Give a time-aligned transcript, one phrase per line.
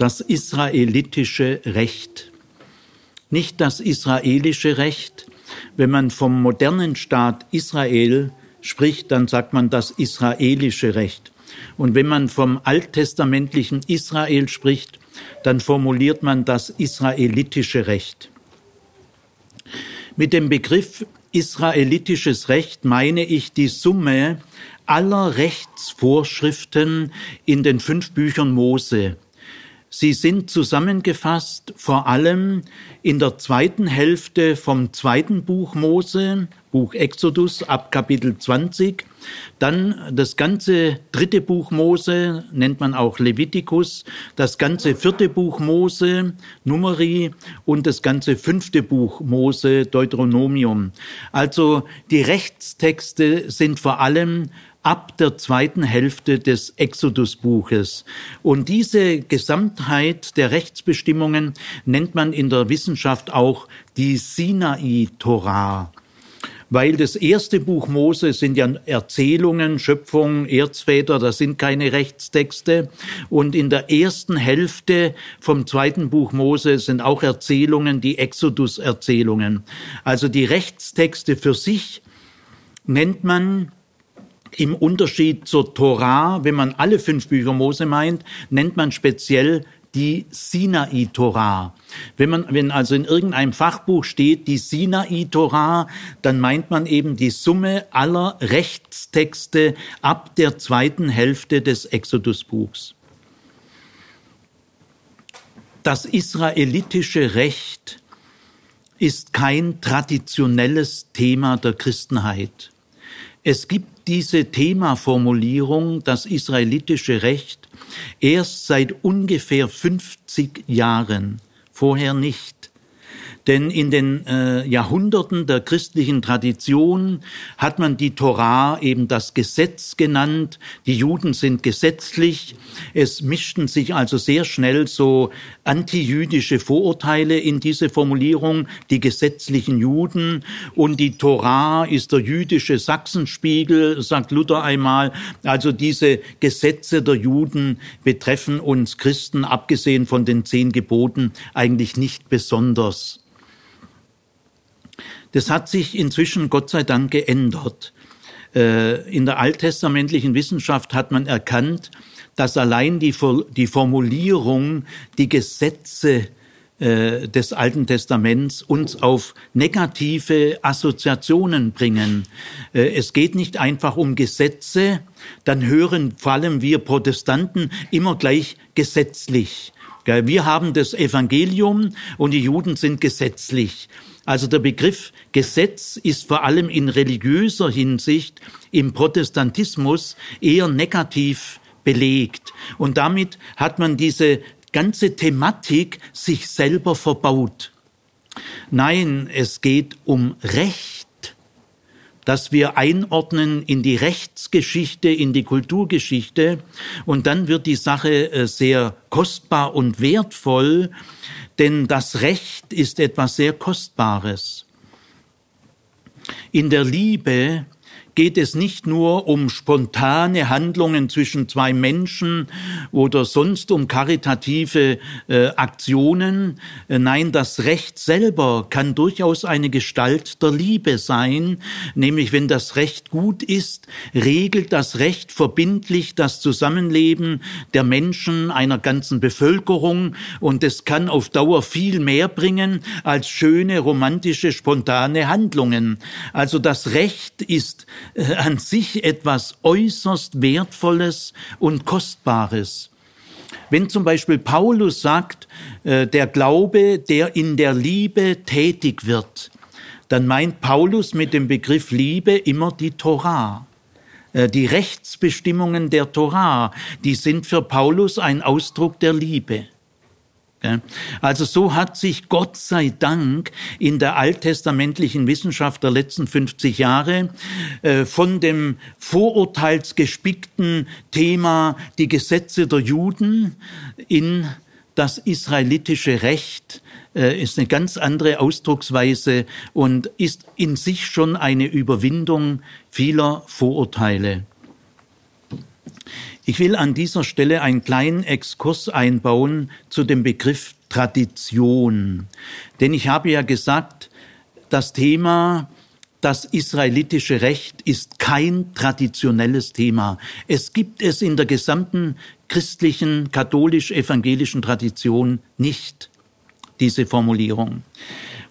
[0.00, 2.32] das israelitische Recht.
[3.28, 5.26] Nicht das israelische Recht.
[5.76, 8.32] Wenn man vom modernen Staat Israel
[8.62, 11.32] spricht, dann sagt man das israelische Recht.
[11.76, 14.98] Und wenn man vom alttestamentlichen Israel spricht,
[15.42, 18.30] dann formuliert man das israelitische Recht.
[20.16, 24.40] Mit dem Begriff israelitisches Recht meine ich die Summe
[24.86, 27.12] aller Rechtsvorschriften
[27.44, 29.18] in den fünf Büchern Mose.
[29.92, 32.62] Sie sind zusammengefasst vor allem
[33.02, 39.04] in der zweiten Hälfte vom zweiten Buch Mose, Buch Exodus ab Kapitel 20,
[39.58, 44.04] dann das ganze dritte Buch Mose, nennt man auch Levitikus,
[44.36, 47.32] das ganze vierte Buch Mose, Numeri
[47.64, 50.92] und das ganze fünfte Buch Mose, Deuteronomium.
[51.32, 51.82] Also
[52.12, 54.50] die Rechtstexte sind vor allem
[54.82, 58.04] ab der zweiten Hälfte des Exodus-Buches.
[58.42, 65.92] Und diese Gesamtheit der Rechtsbestimmungen nennt man in der Wissenschaft auch die Sinai-Torah.
[66.72, 72.88] Weil das erste Buch Mose sind ja Erzählungen, Schöpfung, Erzväter, das sind keine Rechtstexte.
[73.28, 79.64] Und in der ersten Hälfte vom zweiten Buch Mose sind auch Erzählungen, die Exodus-Erzählungen.
[80.04, 82.02] Also die Rechtstexte für sich
[82.86, 83.72] nennt man
[84.56, 90.26] im Unterschied zur Torah, wenn man alle fünf Bücher Mose meint, nennt man speziell die
[90.30, 91.74] Sinai-Torah.
[92.16, 95.88] Wenn man, wenn also in irgendeinem Fachbuch steht die Sinai-Torah,
[96.22, 102.94] dann meint man eben die Summe aller Rechtstexte ab der zweiten Hälfte des Exodus-Buchs.
[105.82, 108.02] Das israelitische Recht
[108.98, 112.70] ist kein traditionelles Thema der Christenheit.
[113.42, 117.68] Es gibt diese Themaformulierung, das israelitische Recht,
[118.20, 121.40] erst seit ungefähr 50 Jahren,
[121.72, 122.69] vorher nicht.
[123.46, 127.20] Denn in den äh, Jahrhunderten der christlichen Tradition
[127.56, 130.58] hat man die Torah eben das Gesetz genannt.
[130.86, 132.54] Die Juden sind gesetzlich.
[132.92, 135.30] Es mischten sich also sehr schnell so
[135.64, 140.44] antijüdische Vorurteile in diese Formulierung, die gesetzlichen Juden.
[140.74, 145.12] Und die Torah ist der jüdische Sachsenspiegel, sagt Luther einmal.
[145.44, 152.28] Also diese Gesetze der Juden betreffen uns Christen, abgesehen von den zehn Geboten, eigentlich nicht
[152.28, 153.20] besonders.
[155.32, 157.92] Das hat sich inzwischen Gott sei Dank geändert.
[158.54, 161.90] Äh, in der alttestamentlichen Wissenschaft hat man erkannt,
[162.36, 164.84] dass allein die, Formulierung,
[165.18, 166.28] die Gesetze
[166.80, 172.24] äh, des Alten Testaments uns auf negative Assoziationen bringen.
[172.72, 175.00] Äh, es geht nicht einfach um Gesetze,
[175.44, 179.72] dann hören vor allem wir Protestanten immer gleich gesetzlich.
[180.06, 183.88] Wir haben das Evangelium und die Juden sind gesetzlich.
[184.24, 192.52] Also der Begriff Gesetz ist vor allem in religiöser Hinsicht im Protestantismus eher negativ belegt.
[192.78, 194.40] Und damit hat man diese
[194.72, 197.72] ganze Thematik sich selber verbaut.
[198.70, 200.99] Nein, es geht um Recht,
[202.30, 206.60] das wir einordnen in die Rechtsgeschichte, in die Kulturgeschichte.
[207.04, 210.92] Und dann wird die Sache äh, sehr kostbar und wertvoll,
[211.58, 214.64] denn das Recht ist etwas sehr Kostbares.
[216.52, 217.66] In der Liebe
[218.20, 222.48] geht es nicht nur um spontane Handlungen zwischen zwei Menschen
[222.92, 226.60] oder sonst um karitative äh, Aktionen.
[226.88, 231.62] Äh, nein, das Recht selber kann durchaus eine Gestalt der Liebe sein,
[231.94, 237.42] nämlich wenn das Recht gut ist, regelt das Recht verbindlich das Zusammenleben
[237.72, 243.78] der Menschen einer ganzen Bevölkerung und es kann auf Dauer viel mehr bringen als schöne
[243.78, 245.96] romantische spontane Handlungen.
[246.34, 252.90] Also das Recht ist äh, an sich etwas äußerst Wertvolles und Kostbares.
[253.70, 255.48] Wenn zum Beispiel Paulus sagt,
[255.84, 259.50] äh, der Glaube, der in der Liebe tätig wird,
[260.08, 263.66] dann meint Paulus mit dem Begriff Liebe immer die Torah.
[264.32, 266.72] Äh, die Rechtsbestimmungen der Torah,
[267.04, 269.66] die sind für Paulus ein Ausdruck der Liebe.
[271.22, 277.30] Also so hat sich Gott sei Dank in der alttestamentlichen Wissenschaft der letzten 50 Jahre
[277.82, 283.56] äh, von dem vorurteilsgespickten Thema die Gesetze der Juden
[284.08, 284.46] in
[284.94, 286.82] das israelitische Recht
[287.14, 292.60] äh, ist eine ganz andere Ausdrucksweise und ist in sich schon eine Überwindung
[292.90, 294.44] vieler Vorurteile.
[296.44, 302.26] Ich will an dieser Stelle einen kleinen Exkurs einbauen zu dem Begriff Tradition.
[302.80, 304.10] Denn ich habe ja gesagt,
[304.68, 305.68] das Thema
[306.20, 310.18] das israelitische Recht ist kein traditionelles Thema.
[310.48, 312.16] Es gibt es in der gesamten
[312.48, 316.10] christlichen, katholisch-evangelischen Tradition nicht,
[316.78, 317.82] diese Formulierung.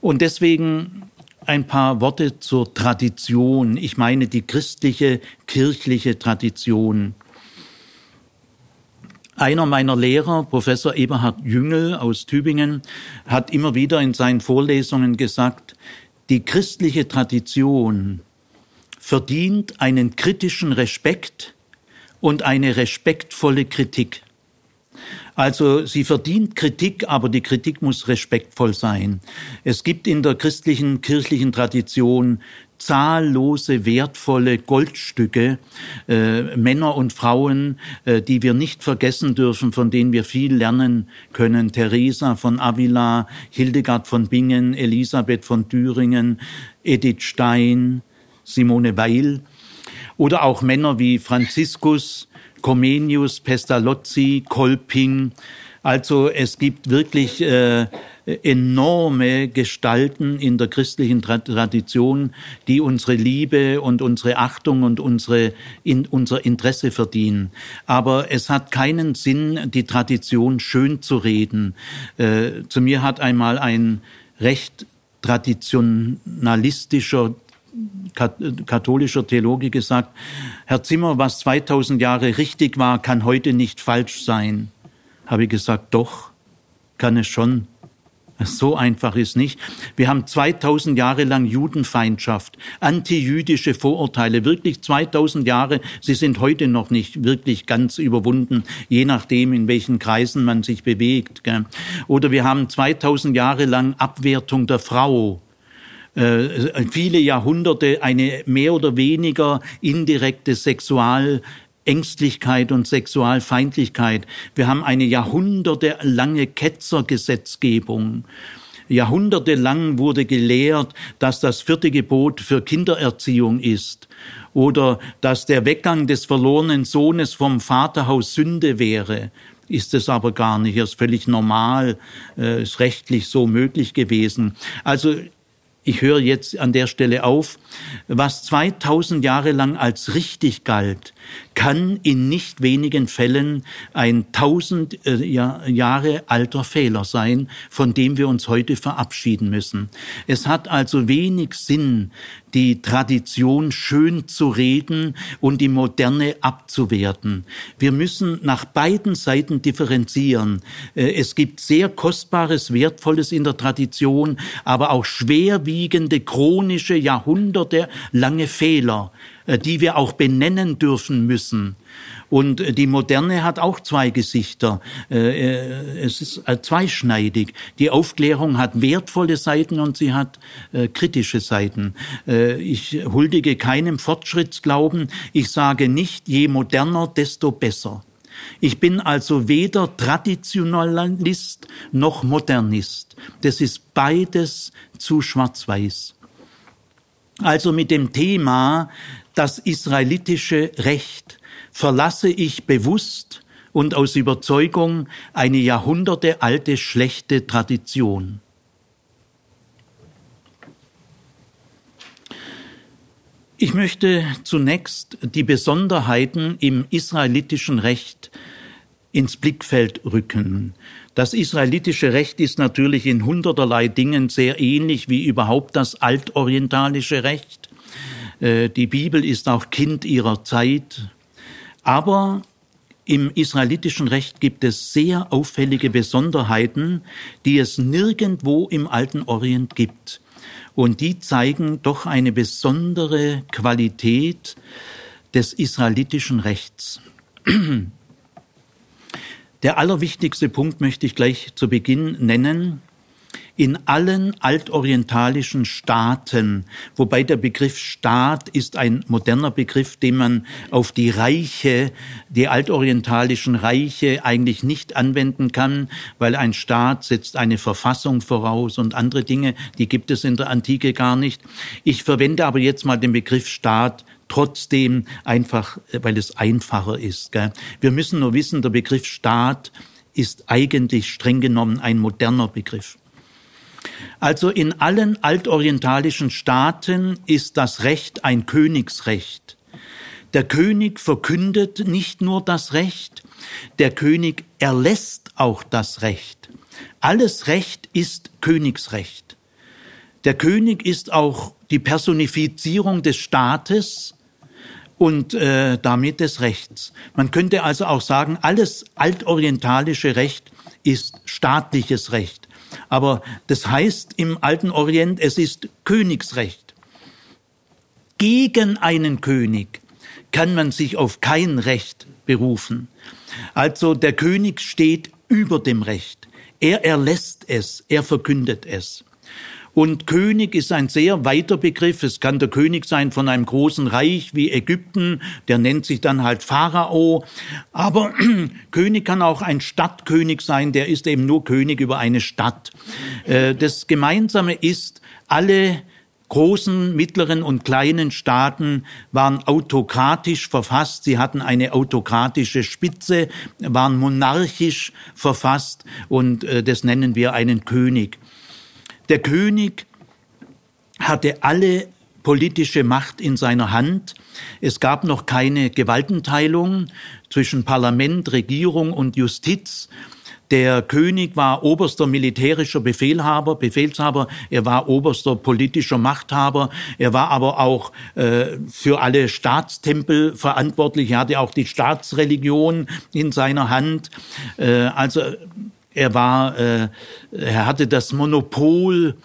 [0.01, 1.03] Und deswegen
[1.45, 3.77] ein paar Worte zur Tradition.
[3.77, 7.15] Ich meine die christliche, kirchliche Tradition.
[9.39, 12.81] Einer meiner Lehrer, Professor Eberhard Jüngel aus Tübingen,
[13.25, 15.75] hat immer wieder in seinen Vorlesungen gesagt,
[16.27, 18.19] die christliche Tradition
[18.99, 21.55] verdient einen kritischen Respekt
[22.19, 24.23] und eine respektvolle Kritik.
[25.35, 29.21] Also sie verdient Kritik, aber die Kritik muss respektvoll sein.
[29.63, 32.41] Es gibt in der christlichen kirchlichen Tradition
[32.79, 35.59] zahllose wertvolle Goldstücke,
[36.07, 41.07] äh, Männer und Frauen, äh, die wir nicht vergessen dürfen, von denen wir viel lernen
[41.33, 41.71] können.
[41.71, 46.39] Theresa von Avila, Hildegard von Bingen, Elisabeth von Thüringen,
[46.83, 48.01] Edith Stein,
[48.43, 49.41] Simone Weil
[50.17, 52.27] oder auch Männer wie Franziskus,
[52.61, 55.31] Comenius, Pestalozzi, Kolping.
[55.83, 57.87] Also es gibt wirklich äh,
[58.43, 62.31] enorme Gestalten in der christlichen Tradition,
[62.67, 65.53] die unsere Liebe und unsere Achtung und unsere,
[65.83, 67.51] in, unser Interesse verdienen.
[67.85, 71.75] Aber es hat keinen Sinn, die Tradition schön zu reden.
[72.17, 74.01] Äh, zu mir hat einmal ein
[74.39, 74.85] recht
[75.21, 77.35] traditionalistischer
[78.65, 80.15] katholischer Theologe gesagt,
[80.65, 84.71] Herr Zimmer, was 2000 Jahre richtig war, kann heute nicht falsch sein.
[85.25, 86.31] Habe ich gesagt, doch,
[86.97, 87.67] kann es schon.
[88.43, 89.59] So einfach ist nicht.
[89.97, 95.81] Wir haben 2000 Jahre lang Judenfeindschaft, antijüdische Vorurteile, wirklich 2000 Jahre.
[96.01, 100.83] Sie sind heute noch nicht wirklich ganz überwunden, je nachdem, in welchen Kreisen man sich
[100.83, 101.41] bewegt.
[102.07, 105.41] Oder wir haben 2000 Jahre lang Abwertung der Frau
[106.15, 110.55] äh, viele Jahrhunderte eine mehr oder weniger indirekte
[111.89, 114.27] Sexualängstlichkeit und Sexualfeindlichkeit.
[114.53, 118.25] Wir haben eine jahrhundertelange Ketzergesetzgebung.
[118.89, 124.07] Jahrhundertelang wurde gelehrt, dass das vierte Gebot für Kindererziehung ist
[124.53, 129.31] oder dass der Weggang des verlorenen Sohnes vom Vaterhaus Sünde wäre
[129.67, 130.77] ist es aber gar nicht.
[130.77, 131.99] Ist völlig normal,
[132.39, 134.55] äh, ist rechtlich so möglich gewesen.
[134.83, 135.13] Also
[135.89, 137.57] ich höre jetzt an der Stelle auf,
[138.07, 141.15] was 2000 Jahre lang als richtig galt,
[141.55, 143.63] kann in nicht wenigen Fällen
[143.93, 149.89] ein 1000 äh, Jahre alter Fehler sein, von dem wir uns heute verabschieden müssen.
[150.27, 152.11] Es hat also wenig Sinn,
[152.53, 157.45] die Tradition schön zu reden und die Moderne abzuwerten.
[157.77, 160.61] Wir müssen nach beiden Seiten differenzieren.
[160.95, 169.11] Äh, es gibt sehr Kostbares, Wertvolles in der Tradition, aber auch schwerwiegende, chronische, jahrhundertelange Fehler,
[169.45, 171.75] äh, die wir auch benennen dürfen müssen.
[172.29, 174.81] Und äh, die Moderne hat auch zwei Gesichter.
[175.09, 177.53] Äh, es ist zweischneidig.
[177.79, 180.39] Die Aufklärung hat wertvolle Seiten und sie hat
[180.93, 181.95] kritische Seiten.
[182.25, 185.09] Ich huldige keinem Fortschrittsglauben.
[185.33, 188.03] Ich sage nicht, je moderner, desto besser.
[188.59, 193.15] Ich bin also weder Traditionalist noch Modernist.
[193.41, 196.15] Das ist beides zu schwarz-weiß.
[197.41, 198.89] Also mit dem Thema
[199.33, 201.38] das israelitische Recht
[201.71, 208.41] verlasse ich bewusst und aus Überzeugung eine jahrhundertealte schlechte Tradition.
[213.61, 218.31] Ich möchte zunächst die Besonderheiten im israelitischen Recht
[219.11, 220.73] ins Blickfeld rücken.
[221.13, 227.69] Das israelitische Recht ist natürlich in hunderterlei Dingen sehr ähnlich wie überhaupt das altorientalische Recht.
[228.39, 231.09] Äh, die Bibel ist auch Kind ihrer Zeit.
[231.89, 232.43] Aber
[233.05, 237.01] im israelitischen Recht gibt es sehr auffällige Besonderheiten,
[237.45, 240.21] die es nirgendwo im alten Orient gibt.
[240.75, 244.55] Und die zeigen doch eine besondere Qualität
[245.33, 247.01] des israelitischen Rechts.
[249.63, 252.83] Der allerwichtigste Punkt möchte ich gleich zu Beginn nennen
[253.59, 256.63] in allen altorientalischen Staaten,
[256.95, 261.91] wobei der Begriff Staat ist ein moderner Begriff, den man auf die Reiche,
[262.29, 265.89] die altorientalischen Reiche eigentlich nicht anwenden kann,
[266.19, 270.49] weil ein Staat setzt eine Verfassung voraus und andere Dinge, die gibt es in der
[270.49, 271.41] Antike gar nicht.
[271.83, 277.33] Ich verwende aber jetzt mal den Begriff Staat trotzdem einfach, weil es einfacher ist.
[277.33, 277.51] Gell?
[277.81, 279.73] Wir müssen nur wissen, der Begriff Staat
[280.13, 282.97] ist eigentlich streng genommen ein moderner Begriff.
[284.19, 289.57] Also in allen altorientalischen Staaten ist das Recht ein Königsrecht.
[290.33, 293.23] Der König verkündet nicht nur das Recht,
[293.79, 296.49] der König erlässt auch das Recht.
[296.99, 299.37] Alles Recht ist Königsrecht.
[300.25, 304.15] Der König ist auch die Personifizierung des Staates
[304.97, 306.93] und äh, damit des Rechts.
[307.15, 310.51] Man könnte also auch sagen, alles altorientalische Recht
[310.83, 312.48] ist staatliches Recht.
[312.89, 316.73] Aber das heißt im alten Orient, es ist Königsrecht.
[318.17, 319.81] Gegen einen König
[320.31, 322.87] kann man sich auf kein Recht berufen.
[323.53, 326.27] Also der König steht über dem Recht.
[326.59, 329.03] Er erlässt es, er verkündet es.
[329.73, 332.03] Und König ist ein sehr weiter Begriff.
[332.03, 336.23] Es kann der König sein von einem großen Reich wie Ägypten, der nennt sich dann
[336.23, 337.23] halt Pharao.
[337.71, 338.13] Aber
[338.71, 342.71] König kann auch ein Stadtkönig sein, der ist eben nur König über eine Stadt.
[343.25, 345.81] Äh, das Gemeinsame ist, alle
[346.29, 351.03] großen, mittleren und kleinen Staaten waren autokratisch verfasst.
[351.03, 353.27] Sie hatten eine autokratische Spitze,
[353.59, 358.19] waren monarchisch verfasst und äh, das nennen wir einen König.
[359.09, 359.87] Der König
[360.99, 361.87] hatte alle
[362.21, 364.13] politische Macht in seiner Hand.
[364.61, 366.87] Es gab noch keine Gewaltenteilung
[367.29, 369.89] zwischen Parlament, Regierung und Justiz.
[370.51, 377.59] Der König war oberster militärischer Befehlhaber, Befehlshaber, er war oberster politischer Machthaber, er war aber
[377.59, 384.09] auch äh, für alle Staatstempel verantwortlich, er hatte auch die Staatsreligion in seiner Hand.
[384.57, 385.21] Äh, also
[385.93, 386.89] er war, äh,
[387.31, 389.15] er hatte das Monopol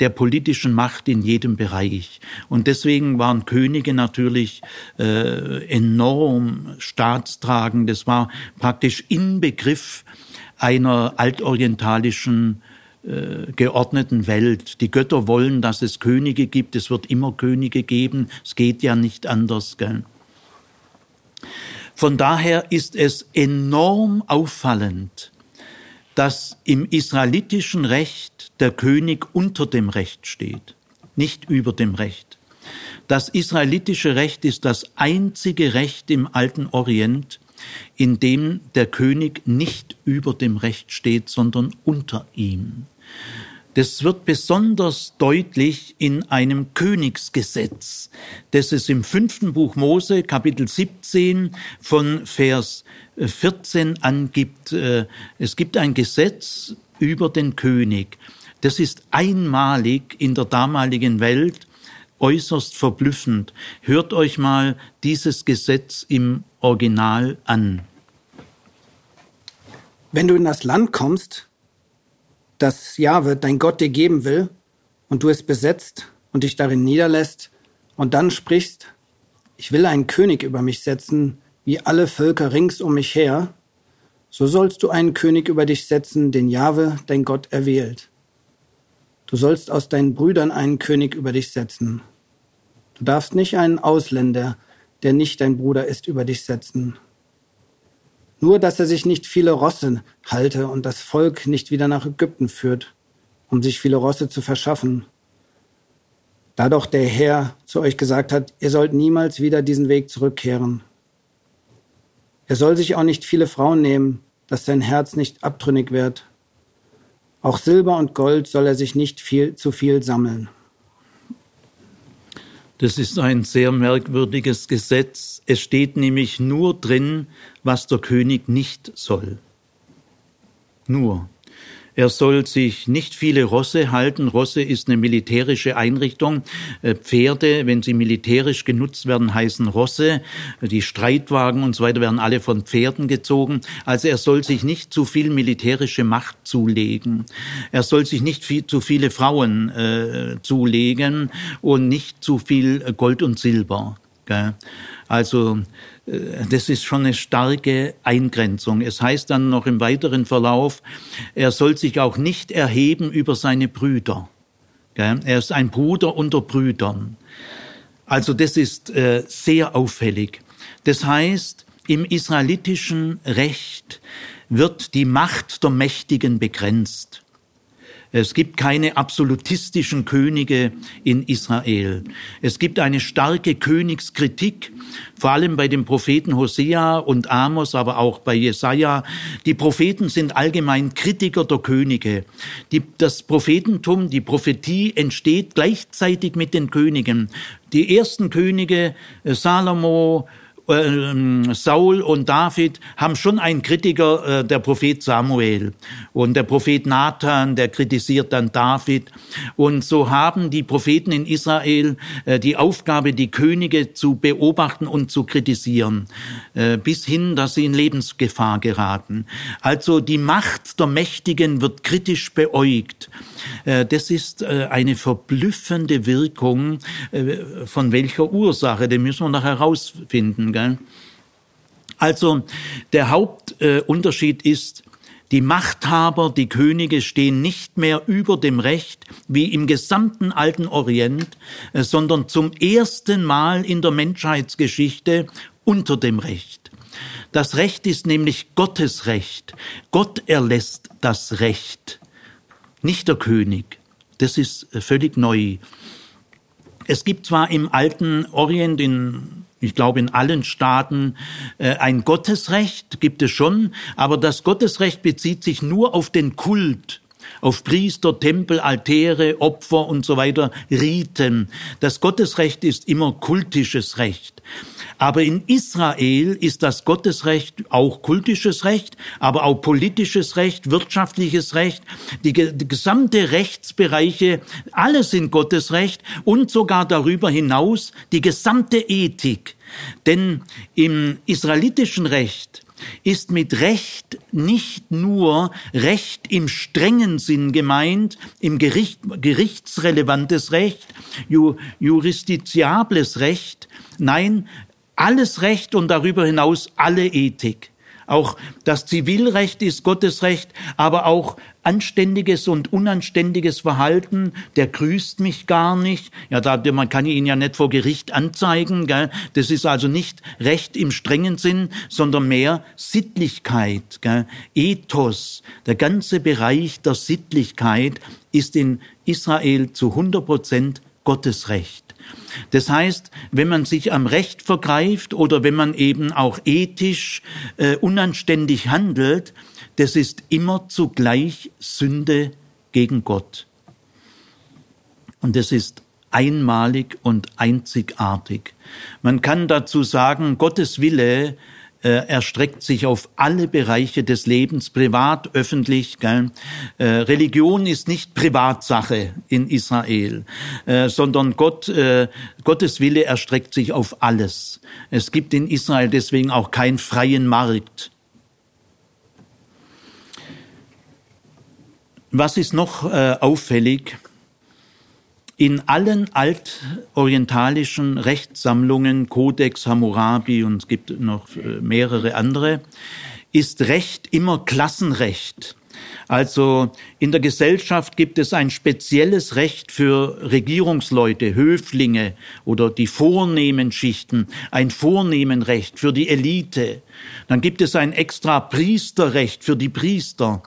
[0.00, 2.20] der politischen Macht in jedem Bereich.
[2.48, 4.60] Und deswegen waren Könige natürlich
[4.98, 7.88] äh, enorm staatstragend.
[7.88, 10.04] Das war praktisch Inbegriff
[10.58, 12.62] einer altorientalischen
[13.06, 14.80] äh, geordneten Welt.
[14.80, 16.76] Die Götter wollen, dass es Könige gibt.
[16.76, 18.28] Es wird immer Könige geben.
[18.44, 19.78] Es geht ja nicht anders.
[19.78, 20.04] Gell?
[21.94, 25.32] Von daher ist es enorm auffallend,
[26.16, 30.74] dass im israelitischen Recht der König unter dem Recht steht,
[31.14, 32.38] nicht über dem Recht.
[33.06, 37.38] Das israelitische Recht ist das einzige Recht im alten Orient,
[37.96, 42.86] in dem der König nicht über dem Recht steht, sondern unter ihm.
[43.76, 48.08] Das wird besonders deutlich in einem Königsgesetz,
[48.52, 51.50] das es im fünften Buch Mose, Kapitel 17
[51.82, 52.84] von Vers
[53.18, 54.72] 14 angibt.
[54.72, 55.04] Äh,
[55.38, 58.16] es gibt ein Gesetz über den König.
[58.62, 61.66] Das ist einmalig in der damaligen Welt
[62.18, 63.52] äußerst verblüffend.
[63.82, 67.82] Hört euch mal dieses Gesetz im Original an.
[70.12, 71.46] Wenn du in das Land kommst,
[72.58, 74.50] das Jahwe, dein Gott, dir geben will,
[75.08, 77.50] und du es besetzt und dich darin niederlässt,
[77.96, 78.88] und dann sprichst,
[79.56, 83.54] ich will einen König über mich setzen, wie alle Völker rings um mich her,
[84.30, 88.10] so sollst du einen König über dich setzen, den Jahwe, dein Gott, erwählt.
[89.26, 92.02] Du sollst aus deinen Brüdern einen König über dich setzen.
[92.94, 94.56] Du darfst nicht einen Ausländer,
[95.02, 96.98] der nicht dein Bruder ist, über dich setzen.
[98.38, 102.48] Nur, dass er sich nicht viele Rosse halte und das Volk nicht wieder nach Ägypten
[102.48, 102.94] führt,
[103.48, 105.06] um sich viele Rosse zu verschaffen.
[106.54, 110.82] Da doch der Herr zu euch gesagt hat, ihr sollt niemals wieder diesen Weg zurückkehren.
[112.46, 116.26] Er soll sich auch nicht viele Frauen nehmen, dass sein Herz nicht abtrünnig wird.
[117.42, 120.48] Auch Silber und Gold soll er sich nicht viel zu viel sammeln.
[122.78, 125.40] Das ist ein sehr merkwürdiges Gesetz.
[125.46, 127.26] Es steht nämlich nur drin,
[127.64, 129.38] was der König nicht soll.
[130.86, 131.28] Nur.
[131.96, 134.28] Er soll sich nicht viele Rosse halten.
[134.28, 136.42] Rosse ist eine militärische Einrichtung.
[136.82, 140.20] Äh, Pferde, wenn sie militärisch genutzt werden, heißen Rosse.
[140.60, 143.62] Die Streitwagen und so weiter werden alle von Pferden gezogen.
[143.86, 147.24] Also er soll sich nicht zu viel militärische Macht zulegen.
[147.72, 151.30] Er soll sich nicht viel, zu viele Frauen äh, zulegen
[151.62, 153.96] und nicht zu viel Gold und Silber.
[154.26, 154.54] Gell?
[155.08, 155.60] Also
[156.06, 158.80] das ist schon eine starke Eingrenzung.
[158.80, 160.82] Es heißt dann noch im weiteren Verlauf,
[161.34, 164.28] er soll sich auch nicht erheben über seine Brüder.
[164.94, 167.16] Er ist ein Bruder unter Brüdern.
[168.06, 170.40] Also das ist äh, sehr auffällig.
[170.84, 174.00] Das heißt, im israelitischen Recht
[174.48, 177.22] wird die Macht der Mächtigen begrenzt.
[178.12, 180.72] Es gibt keine absolutistischen Könige
[181.04, 182.04] in Israel.
[182.40, 184.72] Es gibt eine starke Königskritik,
[185.18, 189.02] vor allem bei den Propheten Hosea und Amos, aber auch bei Jesaja.
[189.44, 192.24] Die Propheten sind allgemein Kritiker der Könige.
[192.72, 197.28] Die, das Prophetentum, die Prophetie entsteht gleichzeitig mit den Königen.
[197.72, 198.94] Die ersten Könige,
[199.24, 200.28] äh, Salomo,
[200.68, 205.72] äh, Saul und David haben schon einen Kritiker, äh, der Prophet Samuel.
[206.12, 209.12] Und der Prophet Nathan, der kritisiert dann David.
[209.56, 215.10] Und so haben die Propheten in Israel äh, die Aufgabe, die Könige zu beobachten und
[215.10, 216.06] zu kritisieren,
[216.82, 219.26] bis hin, dass sie in Lebensgefahr geraten.
[219.60, 223.10] Also die Macht der Mächtigen wird kritisch beäugt.
[223.64, 226.78] Das ist eine verblüffende Wirkung,
[227.64, 230.52] von welcher Ursache, den müssen wir noch herausfinden.
[230.56, 230.78] Gell?
[231.98, 232.46] Also
[232.94, 234.84] der Hauptunterschied ist,
[235.32, 241.36] die Machthaber, die Könige stehen nicht mehr über dem Recht wie im gesamten alten Orient,
[241.74, 245.26] äh, sondern zum ersten Mal in der Menschheitsgeschichte
[245.64, 246.70] unter dem Recht.
[247.32, 249.52] Das Recht ist nämlich Gottes Recht.
[249.90, 252.00] Gott erlässt das Recht,
[252.80, 253.78] nicht der König.
[254.16, 255.58] Das ist äh, völlig neu.
[256.86, 261.16] Es gibt zwar im alten Orient, in ich glaube, in allen Staaten
[261.58, 267.02] äh, ein Gottesrecht gibt es schon, aber das Gottesrecht bezieht sich nur auf den Kult,
[267.40, 271.48] auf Priester, Tempel, Altäre, Opfer und so weiter, Riten.
[271.80, 274.42] Das Gottesrecht ist immer kultisches Recht.
[274.98, 281.82] Aber in Israel ist das Gottesrecht auch kultisches Recht, aber auch politisches Recht, wirtschaftliches Recht,
[282.24, 284.40] die, die gesamte Rechtsbereiche,
[284.72, 289.55] alles sind Gottesrecht und sogar darüber hinaus die gesamte Ethik.
[290.06, 290.42] Denn
[290.74, 292.64] im israelitischen Recht
[293.04, 300.86] ist mit Recht nicht nur Recht im strengen Sinn gemeint, im Gericht, gerichtsrelevantes Recht,
[301.28, 303.68] ju, justiziables Recht,
[303.98, 304.48] nein,
[304.94, 307.70] alles Recht und darüber hinaus alle Ethik.
[308.06, 315.46] Auch das Zivilrecht ist Gottes Recht, aber auch anständiges und unanständiges Verhalten, der grüßt mich
[315.46, 316.12] gar nicht.
[316.30, 318.86] Ja, da, man kann ihn ja nicht vor Gericht anzeigen.
[318.86, 319.10] Gell?
[319.32, 324.26] Das ist also nicht Recht im strengen Sinn, sondern mehr Sittlichkeit, gell?
[324.54, 325.42] Ethos.
[325.66, 328.00] Der ganze Bereich der Sittlichkeit
[328.30, 331.94] ist in Israel zu 100 Prozent Gottes Recht.
[332.50, 337.22] Das heißt, wenn man sich am Recht vergreift oder wenn man eben auch ethisch
[337.56, 339.34] äh, unanständig handelt,
[339.76, 342.32] das ist immer zugleich Sünde
[342.72, 343.46] gegen Gott.
[345.20, 348.54] Und das ist einmalig und einzigartig.
[349.02, 351.36] Man kann dazu sagen, Gottes Wille
[351.82, 355.98] äh, erstreckt sich auf alle Bereiche des Lebens, privat, öffentlich.
[355.98, 356.30] Gell?
[356.78, 360.24] Äh, Religion ist nicht Privatsache in Israel,
[360.64, 362.08] äh, sondern Gott, äh,
[362.44, 364.60] Gottes Wille erstreckt sich auf alles.
[364.90, 367.90] Es gibt in Israel deswegen auch keinen freien Markt.
[372.18, 373.98] Was ist noch äh, auffällig?
[375.36, 382.62] In allen altorientalischen Rechtssammlungen, Codex Hammurabi und es gibt noch äh, mehrere andere,
[383.32, 385.56] ist Recht immer Klassenrecht.
[386.08, 393.72] Also in der Gesellschaft gibt es ein spezielles Recht für Regierungsleute, Höflinge oder die vornehmen
[393.72, 396.82] Schichten, ein Vornehmenrecht für die Elite.
[397.28, 400.42] Dann gibt es ein extra Priesterrecht für die Priester.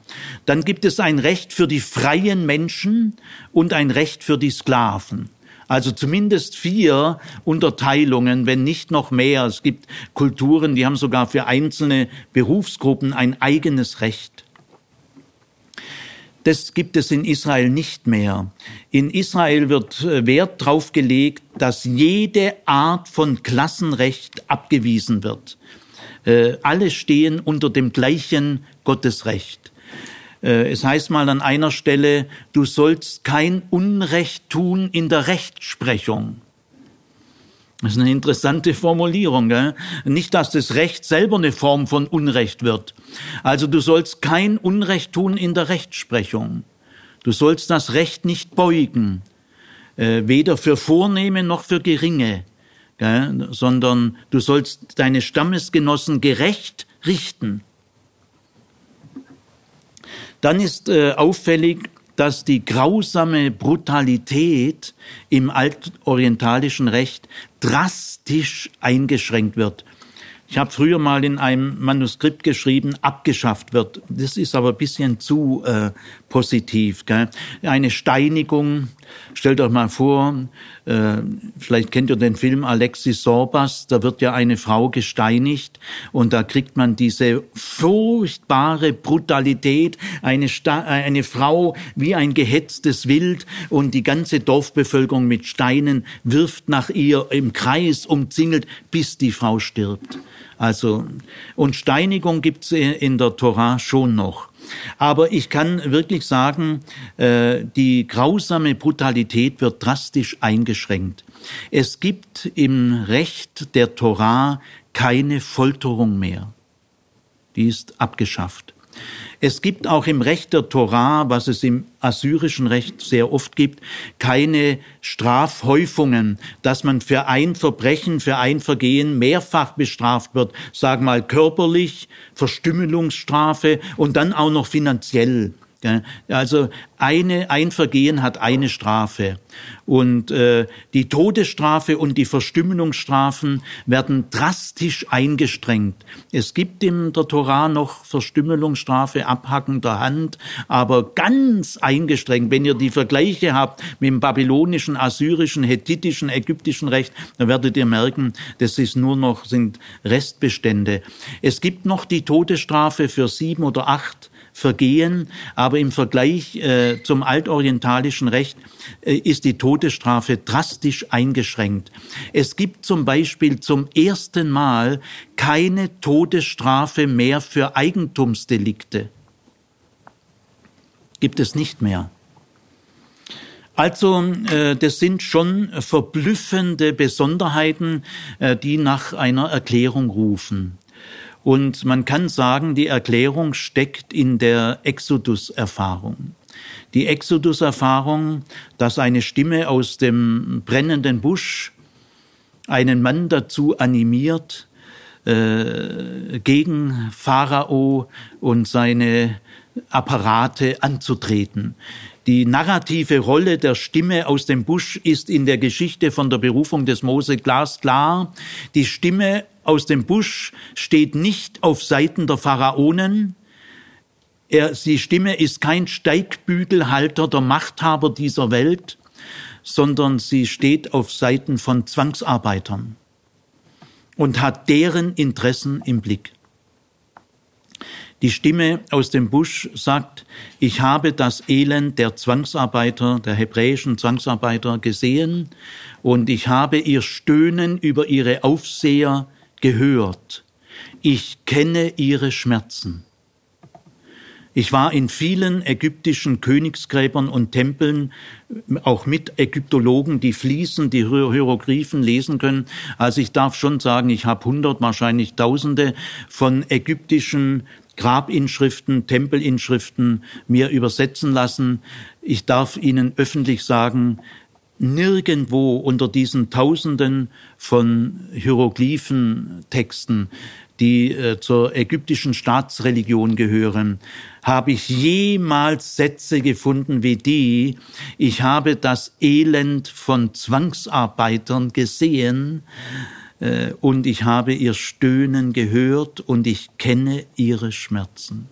[0.46, 3.16] Dann gibt es ein Recht für die freien Menschen
[3.52, 5.30] und ein Recht für die Sklaven.
[5.70, 9.46] Also zumindest vier Unterteilungen, wenn nicht noch mehr.
[9.46, 14.46] Es gibt Kulturen, die haben sogar für einzelne Berufsgruppen ein eigenes Recht.
[16.44, 18.52] Das gibt es in Israel nicht mehr.
[18.92, 25.58] In Israel wird äh, Wert darauf gelegt, dass jede Art von Klassenrecht abgewiesen wird.
[26.26, 29.72] Äh, alle stehen unter dem gleichen Gottesrecht.
[30.42, 36.42] Äh, es heißt mal an einer Stelle, du sollst kein Unrecht tun in der Rechtsprechung.
[37.82, 39.48] Das ist eine interessante Formulierung.
[39.48, 39.74] Gell?
[40.04, 42.94] Nicht, dass das Recht selber eine Form von Unrecht wird.
[43.42, 46.64] Also du sollst kein Unrecht tun in der Rechtsprechung.
[47.24, 49.22] Du sollst das Recht nicht beugen,
[49.96, 52.44] äh, weder für Vornehme noch für Geringe,
[52.98, 53.48] gell?
[53.52, 57.62] sondern du sollst deine Stammesgenossen gerecht richten.
[60.42, 61.90] Dann ist äh, auffällig,
[62.20, 64.94] dass die grausame Brutalität
[65.30, 67.30] im altorientalischen Recht
[67.62, 69.86] drastisch eingeschränkt wird.
[70.50, 74.02] Ich habe früher mal in einem Manuskript geschrieben, abgeschafft wird.
[74.10, 75.92] Das ist aber ein bisschen zu äh,
[76.30, 77.06] positiv.
[77.06, 77.30] Gell?
[77.64, 78.88] Eine Steinigung,
[79.34, 80.48] stellt euch mal vor,
[80.86, 81.18] äh,
[81.58, 85.80] vielleicht kennt ihr den Film Alexis Sorbas, da wird ja eine Frau gesteinigt
[86.12, 93.46] und da kriegt man diese furchtbare Brutalität, eine, Sta eine Frau wie ein gehetztes Wild
[93.70, 99.60] und die ganze Dorfbevölkerung mit Steinen wirft nach ihr im Kreis umzingelt, bis die Frau
[99.60, 100.20] stirbt.
[100.58, 101.06] Also,
[101.56, 104.49] und Steinigung gibt's in der Torah schon noch.
[104.98, 106.82] Aber ich kann wirklich sagen,
[107.18, 111.24] äh, die grausame Brutalität wird drastisch eingeschränkt.
[111.72, 114.62] Es gibt im Recht der Torah
[114.94, 116.54] keine Folterung mehr.
[117.56, 118.74] Die ist abgeschafft.
[119.42, 123.82] Es gibt auch im Recht der Torah, was es im assyrischen Recht sehr oft gibt,
[124.20, 131.26] keine Strafhäufungen, dass man für ein Verbrechen, für ein Vergehen mehrfach bestraft wird, sag mal
[131.26, 135.54] körperlich, Verstümmelungsstrafe und dann auch noch finanziell.
[136.28, 139.40] Also eine, ein Vergehen hat eine Strafe.
[139.86, 146.06] Und äh, die Todesstrafe und die Verstümmelungsstrafen werden drastisch eingestrengt.
[146.34, 150.38] Es gibt in der Torah noch Verstümmelungsstrafe, Abhacken der Hand,
[150.68, 152.52] aber ganz eingeschränkt.
[152.52, 157.86] Wenn ihr die Vergleiche habt mit dem babylonischen, assyrischen, hethitischen, ägyptischen Recht, dann werdet ihr
[157.86, 161.02] merken, das ist nur noch, sind Restbestände.
[161.42, 164.29] Es gibt noch die Todesstrafe für sieben oder acht
[164.60, 168.58] Vergehen, aber im Vergleich äh, zum altorientalischen Recht
[169.02, 171.92] äh, ist die Todesstrafe drastisch eingeschränkt.
[172.34, 175.00] Es gibt zum Beispiel zum ersten Mal
[175.38, 179.10] keine Todesstrafe mehr für Eigentumsdelikte.
[181.22, 182.10] Gibt es nicht mehr.
[183.76, 188.04] Also äh, das sind schon verblüffende Besonderheiten,
[188.40, 190.78] äh, die nach einer Erklärung rufen.
[191.44, 196.36] Und man kann sagen, die Erklärung steckt in der Exodus-Erfahrung.
[196.94, 198.44] Die Exodus-Erfahrung,
[198.78, 201.72] dass eine Stimme aus dem brennenden Busch
[202.68, 204.68] einen Mann dazu animiert,
[205.26, 209.40] äh, gegen Pharao und seine
[209.90, 211.76] Apparate anzutreten.
[212.26, 216.86] Die narrative Rolle der Stimme aus dem Busch ist in der Geschichte von der Berufung
[216.86, 218.34] des Mose glasklar.
[218.76, 223.36] Die Stimme aus dem Busch steht nicht auf Seiten der Pharaonen.
[224.50, 228.98] Er, die Stimme ist kein Steigbügelhalter der Machthaber dieser Welt,
[229.62, 232.96] sondern sie steht auf Seiten von Zwangsarbeitern
[234.18, 236.34] und hat deren Interessen im Blick.
[238.24, 240.26] Die Stimme aus dem Busch sagt,
[240.60, 245.50] ich habe das Elend der Zwangsarbeiter, der hebräischen Zwangsarbeiter gesehen
[246.02, 249.28] und ich habe ihr Stöhnen über ihre Aufseher
[249.62, 250.44] gehört.
[251.02, 253.06] Ich kenne ihre Schmerzen.
[254.54, 258.12] Ich war in vielen ägyptischen Königsgräbern und Tempeln,
[258.82, 262.66] auch mit Ägyptologen, die fließen, die Hieroglyphen lesen können.
[262.98, 265.94] Also ich darf schon sagen, ich habe hundert, wahrscheinlich tausende
[266.28, 267.64] von ägyptischen
[267.96, 271.82] Grabinschriften, Tempelinschriften mir übersetzen lassen.
[272.22, 274.20] Ich darf Ihnen öffentlich sagen,
[274.80, 280.30] nirgendwo unter diesen Tausenden von Hieroglyphentexten,
[280.80, 284.00] die äh, zur ägyptischen Staatsreligion gehören,
[284.44, 287.78] habe ich jemals Sätze gefunden wie die,
[288.18, 292.64] ich habe das Elend von Zwangsarbeitern gesehen,
[293.40, 298.48] äh, und ich habe ihr Stöhnen gehört und ich kenne ihre Schmerzen.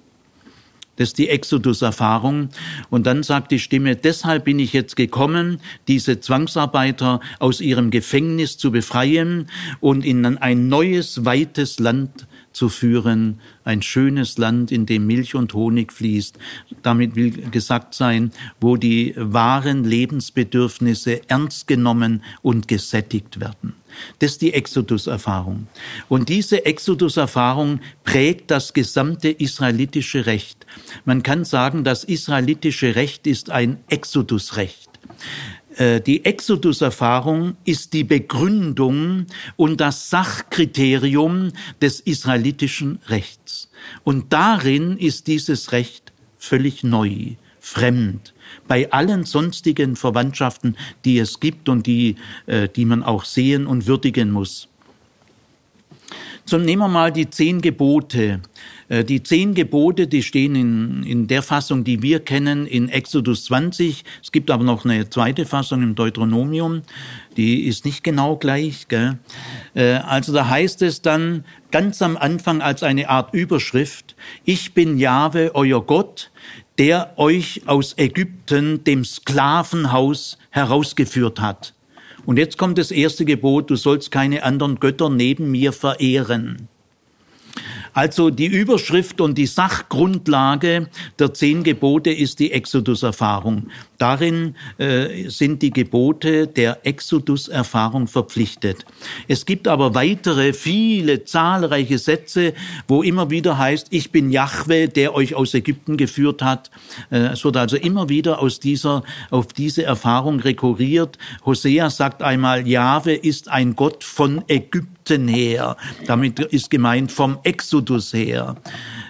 [0.98, 2.50] Das ist die Exodus-Erfahrung.
[2.90, 8.58] Und dann sagt die Stimme, deshalb bin ich jetzt gekommen, diese Zwangsarbeiter aus ihrem Gefängnis
[8.58, 9.48] zu befreien
[9.80, 15.54] und in ein neues, weites Land zu führen, ein schönes Land, in dem Milch und
[15.54, 16.38] Honig fließt.
[16.82, 23.74] Damit will gesagt sein, wo die wahren Lebensbedürfnisse ernst genommen und gesättigt werden.
[24.20, 25.68] Das ist die Exodus-Erfahrung.
[26.10, 30.66] Und diese Exodus-Erfahrung prägt das gesamte israelitische Recht.
[31.06, 34.90] Man kann sagen, das israelitische Recht ist ein Exodus-Recht.
[35.78, 43.70] Äh, die Exodus-Erfahrung ist die Begründung und das Sachkriterium des israelitischen Rechts.
[44.04, 48.34] Und darin ist dieses Recht völlig neu, fremd,
[48.68, 52.16] bei allen sonstigen Verwandtschaften, die es gibt und die,
[52.48, 54.68] äh, die man auch sehen und würdigen muss.
[56.46, 58.42] So nehmen wir mal die zehn Gebote.
[58.90, 63.46] Äh, die zehn Gebote, die stehen in, in der Fassung, die wir kennen, in Exodus
[63.46, 64.04] 20.
[64.24, 66.84] Es gibt aber noch eine zweite Fassung im Deuteronomium.
[67.36, 68.88] Die ist nicht genau gleich.
[68.88, 69.20] Gell?
[69.74, 74.98] Äh, also da heißt es dann ganz am Anfang als eine Art Überschrift, ich bin
[74.98, 76.32] Jahwe, euer Gott,
[76.78, 81.74] der euch aus Ägypten, dem Sklavenhaus, herausgeführt hat.
[82.26, 86.68] Und jetzt kommt das erste Gebot, du sollst keine anderen Götter neben mir verehren.
[87.98, 93.70] Also die Überschrift und die Sachgrundlage der zehn Gebote ist die Exodus-Erfahrung.
[93.98, 98.86] Darin äh, sind die Gebote der Exodus-Erfahrung verpflichtet.
[99.28, 102.54] Es gibt aber weitere, viele, zahlreiche Sätze,
[102.88, 106.70] wo immer wieder heißt, ich bin Jahwe, der euch aus Ägypten geführt hat.
[107.10, 111.18] Äh, es wird also immer wieder aus dieser, auf diese Erfahrung rekurriert.
[111.48, 115.78] Hosea sagt einmal, Jahwe ist ein Gott von Ägypten Ägypten her.
[116.06, 118.56] Damit ist gemeint vom Exodus her.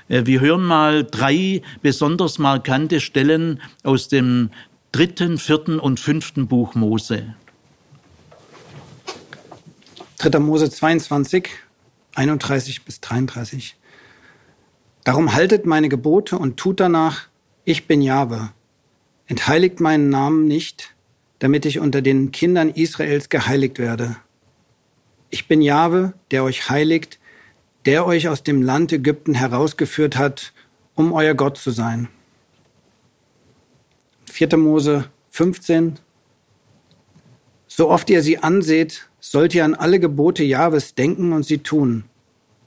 [0.08, 4.50] Äh, wir hören mal drei besonders markante Stellen aus dem
[4.92, 7.36] dritten, vierten und fünften Buch Mose.
[10.20, 10.40] 3.
[10.40, 11.50] Mose 22,
[12.16, 13.76] 31 bis 33.
[15.04, 17.28] Darum haltet meine Gebote und tut danach,
[17.66, 18.50] ich bin Jahwe.
[19.28, 20.96] Entheiligt meinen Namen nicht,
[21.40, 24.18] damit ich unter den Kindern Israels geheiligt werde.
[25.30, 27.20] Ich bin Jahwe, der euch heiligt,
[27.86, 30.54] der euch aus dem Land Ägypten herausgeführt hat,
[30.96, 32.08] um euer Gott zu sein.
[34.32, 34.58] 4.
[34.58, 36.00] Mose 15.
[37.68, 42.06] So oft ihr sie anseht, sollt ihr an alle Gebote Jahwes denken und sie tun,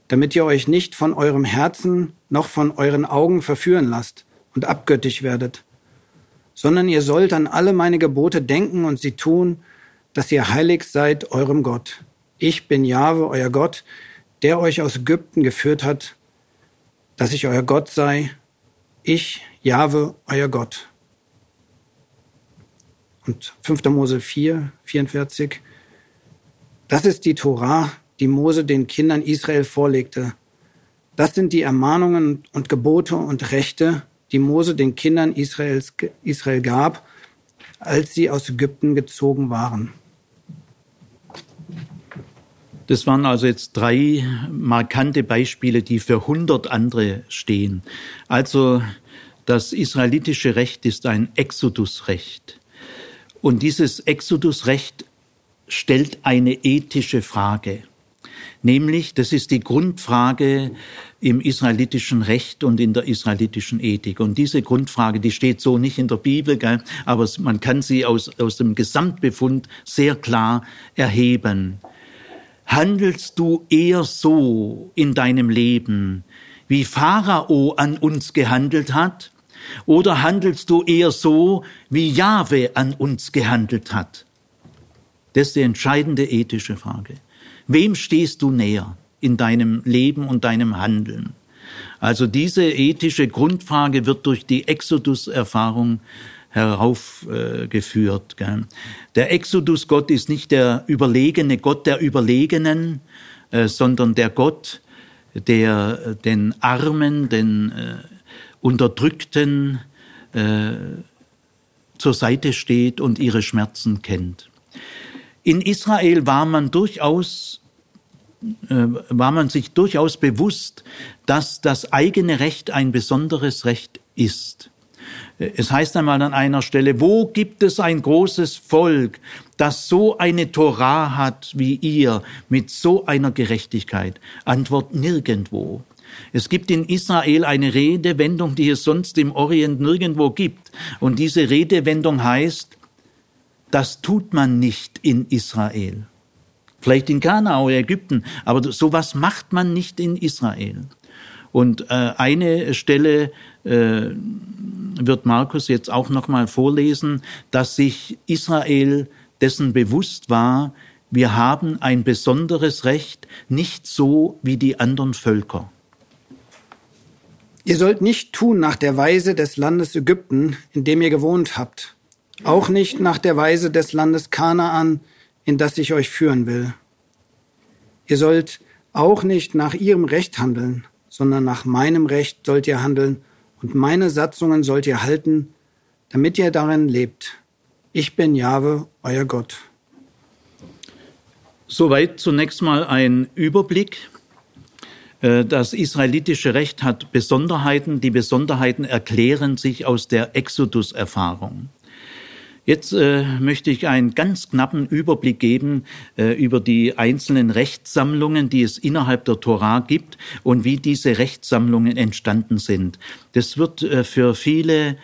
[0.07, 5.23] damit ihr euch nicht von eurem Herzen noch von euren Augen verführen lasst und abgöttisch
[5.23, 5.63] werdet,
[6.53, 9.57] sondern ihr sollt an alle meine Gebote denken und sie tun,
[10.13, 12.03] dass ihr heilig seid eurem Gott.
[12.43, 13.83] Ich bin Jahwe, euer Gott,
[14.41, 16.15] der euch aus Ägypten geführt hat,
[17.15, 18.31] dass ich euer Gott sei.
[19.03, 20.89] Ich, Jahwe, euer Gott.
[23.27, 23.83] Und 5.
[23.89, 25.61] Mose 4, 44.
[26.87, 30.33] Das ist die Torah, die Mose den Kindern Israel vorlegte.
[31.15, 34.01] Das sind die Ermahnungen und Gebote und Rechte,
[34.31, 37.07] die Mose den Kindern Israels, Israel gab,
[37.77, 39.93] als sie aus Ägypten gezogen waren.
[42.91, 47.83] Das waren also jetzt drei markante Beispiele, die für hundert andere stehen.
[48.27, 48.81] Also
[49.45, 52.59] das israelitische Recht ist ein Exodusrecht.
[53.41, 55.05] Und dieses Exodusrecht
[55.69, 57.83] stellt eine ethische Frage.
[58.61, 60.71] Nämlich, das ist die Grundfrage
[61.21, 64.19] im israelitischen Recht und in der israelitischen Ethik.
[64.19, 66.83] Und diese Grundfrage, die steht so nicht in der Bibel, gell?
[67.05, 71.79] aber man kann sie aus, aus dem Gesamtbefund sehr klar erheben.
[72.71, 76.23] Handelst du eher so in deinem Leben,
[76.69, 79.33] wie Pharao an uns gehandelt hat?
[79.85, 84.25] Oder handelst du eher so, wie Jahwe an uns gehandelt hat?
[85.33, 87.15] Das ist die entscheidende ethische Frage.
[87.67, 91.33] Wem stehst du näher in deinem Leben und deinem Handeln?
[91.99, 95.99] Also diese ethische Grundfrage wird durch die Exodus-Erfahrung
[96.51, 98.35] heraufgeführt.
[99.15, 102.99] Der Exodus-Gott ist nicht der überlegene Gott der Überlegenen,
[103.51, 104.81] äh, sondern der Gott,
[105.33, 107.95] der den Armen, den äh,
[108.59, 109.79] Unterdrückten
[110.33, 110.71] äh,
[111.97, 114.49] zur Seite steht und ihre Schmerzen kennt.
[115.43, 117.57] In Israel war man durchaus
[118.69, 120.83] war man sich durchaus bewusst,
[121.27, 124.70] dass das eigene Recht ein besonderes Recht ist.
[125.37, 129.19] Es heißt einmal an einer Stelle, wo gibt es ein großes Volk,
[129.57, 134.19] das so eine Torah hat wie ihr, mit so einer Gerechtigkeit?
[134.45, 135.81] Antwort nirgendwo.
[136.33, 140.71] Es gibt in Israel eine Redewendung, die es sonst im Orient nirgendwo gibt.
[140.99, 142.77] Und diese Redewendung heißt,
[143.71, 146.05] das tut man nicht in Israel.
[146.81, 150.81] Vielleicht in Kana oder Ägypten, aber sowas macht man nicht in Israel.
[151.51, 153.31] Und äh, eine Stelle
[153.63, 159.09] äh, wird Markus jetzt auch noch mal vorlesen, dass sich Israel
[159.41, 160.73] dessen bewusst war,
[161.13, 165.69] wir haben ein besonderes Recht, nicht so wie die anderen Völker.
[167.65, 171.95] Ihr sollt nicht tun nach der Weise des Landes Ägypten, in dem ihr gewohnt habt,
[172.43, 175.01] auch nicht nach der Weise des Landes Kanaan,
[175.43, 176.73] in das ich euch führen will.
[178.07, 178.61] Ihr sollt
[178.93, 183.21] auch nicht nach ihrem Recht handeln, sondern nach meinem Recht sollt ihr handeln
[183.61, 185.53] und meine Satzungen sollt ihr halten,
[186.09, 187.33] damit ihr darin lebt.
[187.91, 189.57] Ich bin Jahwe, euer Gott.
[191.67, 194.09] Soweit zunächst mal ein Überblick.
[195.19, 197.99] Äh, das israelitische Recht hat Besonderheiten.
[197.99, 201.67] Die Besonderheiten erklären sich aus der Exodus-Erfahrung.
[202.65, 205.83] Jetzt äh, möchte ich einen ganz knappen Überblick geben
[206.17, 211.97] äh, über die einzelnen Rechtssammlungen, die es innerhalb der Torah gibt und wie diese Rechtssammlungen
[211.97, 212.99] entstanden sind.
[213.31, 214.97] Das wird äh, für viele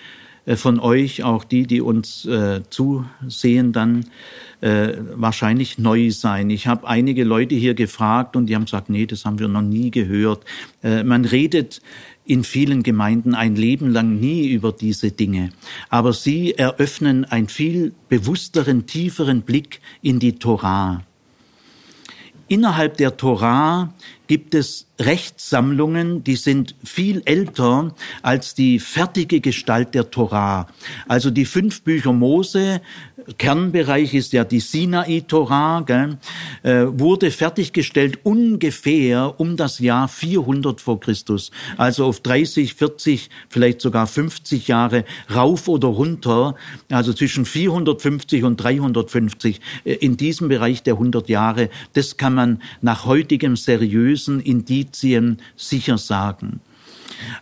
[0.56, 4.06] von euch, auch die, die uns äh, zusehen, dann
[4.62, 6.50] äh, wahrscheinlich neu sein.
[6.50, 9.62] Ich habe einige Leute hier gefragt und die haben gesagt, nee, das haben wir noch
[9.62, 10.46] nie gehört.
[10.84, 11.82] Äh, man redet
[12.26, 15.50] in vielen Gemeinden ein Leben lang nie über diese Dinge.
[15.90, 21.04] Aber sie eröffnen einen viel bewussteren, tieferen Blick in die Torah.
[22.50, 23.94] Innerhalb der Torah
[24.28, 30.68] gibt es Rechtssammlungen, die sind viel älter als die fertige Gestalt der Torah.
[31.08, 32.82] Also die fünf Bücher Mose,
[33.38, 35.86] Kernbereich ist ja die Sinai-Torah,
[36.64, 41.52] äh, wurde fertiggestellt ungefähr um das Jahr 400 vor Christus.
[41.76, 46.56] Also auf 30, 40, vielleicht sogar 50 Jahre rauf oder runter.
[46.90, 51.70] Also zwischen 450 und 350 äh, in diesem Bereich der 100 Jahre.
[51.94, 56.60] Das kann man nach heutigem seriös seriösen Indizien sicher sagen.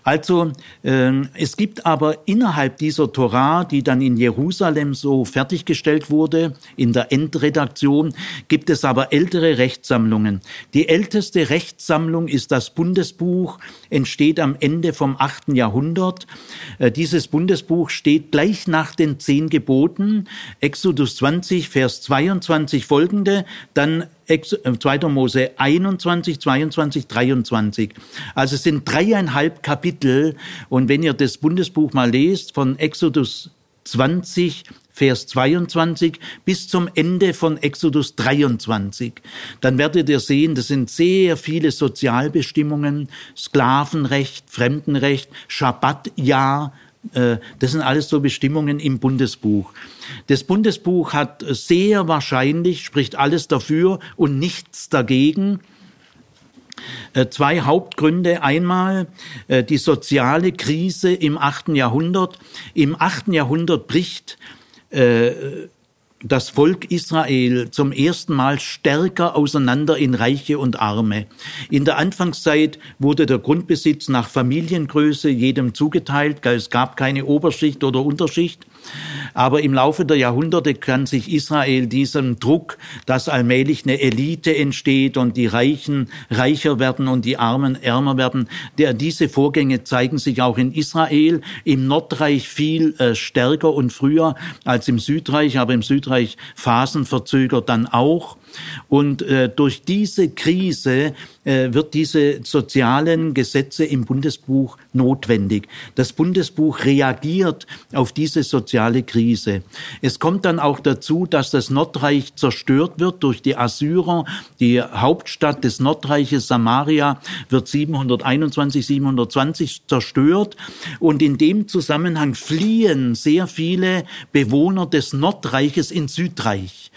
[0.04, 0.52] Also
[0.84, 6.94] äh, es gibt aber innerhalb dieser Torah, die dann in Jerusalem so fertiggestellt wurde, in
[6.94, 8.14] der Endredaktion,
[8.48, 10.42] gibt es aber ältere Rechtssammlungen.
[10.74, 15.50] Die älteste Rechtssammlung ist das Bundesbuch, entsteht am Ende vom 8.
[15.54, 16.28] Jahrhundert.
[16.80, 20.28] Äh, dieses Bundesbuch steht gleich nach den zehn Geboten,
[20.60, 24.96] Exodus 20, Vers 22 folgende, dann 2.
[24.96, 27.94] Äh, Mose 21, 22, 23.
[28.34, 29.75] Also es sind dreieinhalb Kapitel.
[30.70, 33.52] Und wenn ihr das Bundesbuch mal lest, von Exodus
[33.86, 39.14] 20, Vers 22 bis zum Ende von Exodus 23.
[39.60, 46.72] Dann werdet ihr sehen, das sind sehr viele Sozialbestimmungen, Sklavenrecht, Fremdenrecht, Schabbatjahr,
[47.14, 49.74] äh, das sind alles so Bestimmungen im Bundesbuch.
[50.28, 55.60] Das Bundesbuch hat sehr wahrscheinlich, spricht alles dafür und nichts dagegen,
[57.30, 58.44] zwei Hauptgründe.
[58.44, 59.08] Einmal
[59.48, 62.40] äh, die soziale Krise im achten Jahrhundert.
[62.74, 64.38] Im achten Jahrhundert bricht
[66.26, 71.28] das Volk Israel zum ersten Mal stärker auseinander in Reiche und Arme.
[71.70, 78.02] In der Anfangszeit wurde der Grundbesitz nach Familiengröße jedem zugeteilt, es gab keine Oberschicht oder
[78.02, 78.66] Unterschicht.
[79.34, 85.18] Aber im Laufe der Jahrhunderte kann sich Israel diesem Druck, dass allmählich eine Elite entsteht
[85.18, 90.42] und die Reichen reicher werden und die Armen ärmer werden, der, diese Vorgänge zeigen sich
[90.42, 95.84] auch in Israel, im Nordreich viel äh, stärker und früher als im Südreich, aber im
[95.84, 98.38] Südreich phasenverzögert dann auch.
[98.88, 101.14] Und äh, durch diese Krise
[101.46, 105.68] wird diese sozialen Gesetze im Bundesbuch notwendig.
[105.94, 109.62] Das Bundesbuch reagiert auf diese soziale Krise.
[110.02, 114.26] Es kommt dann auch dazu, dass das Nordreich zerstört wird durch die Assyrer.
[114.60, 120.58] Die Hauptstadt des Nordreiches Samaria wird 721, 720 zerstört.
[121.00, 126.92] Und in dem Zusammenhang fliehen sehr viele Bewohner des Nordreiches ins Südreich.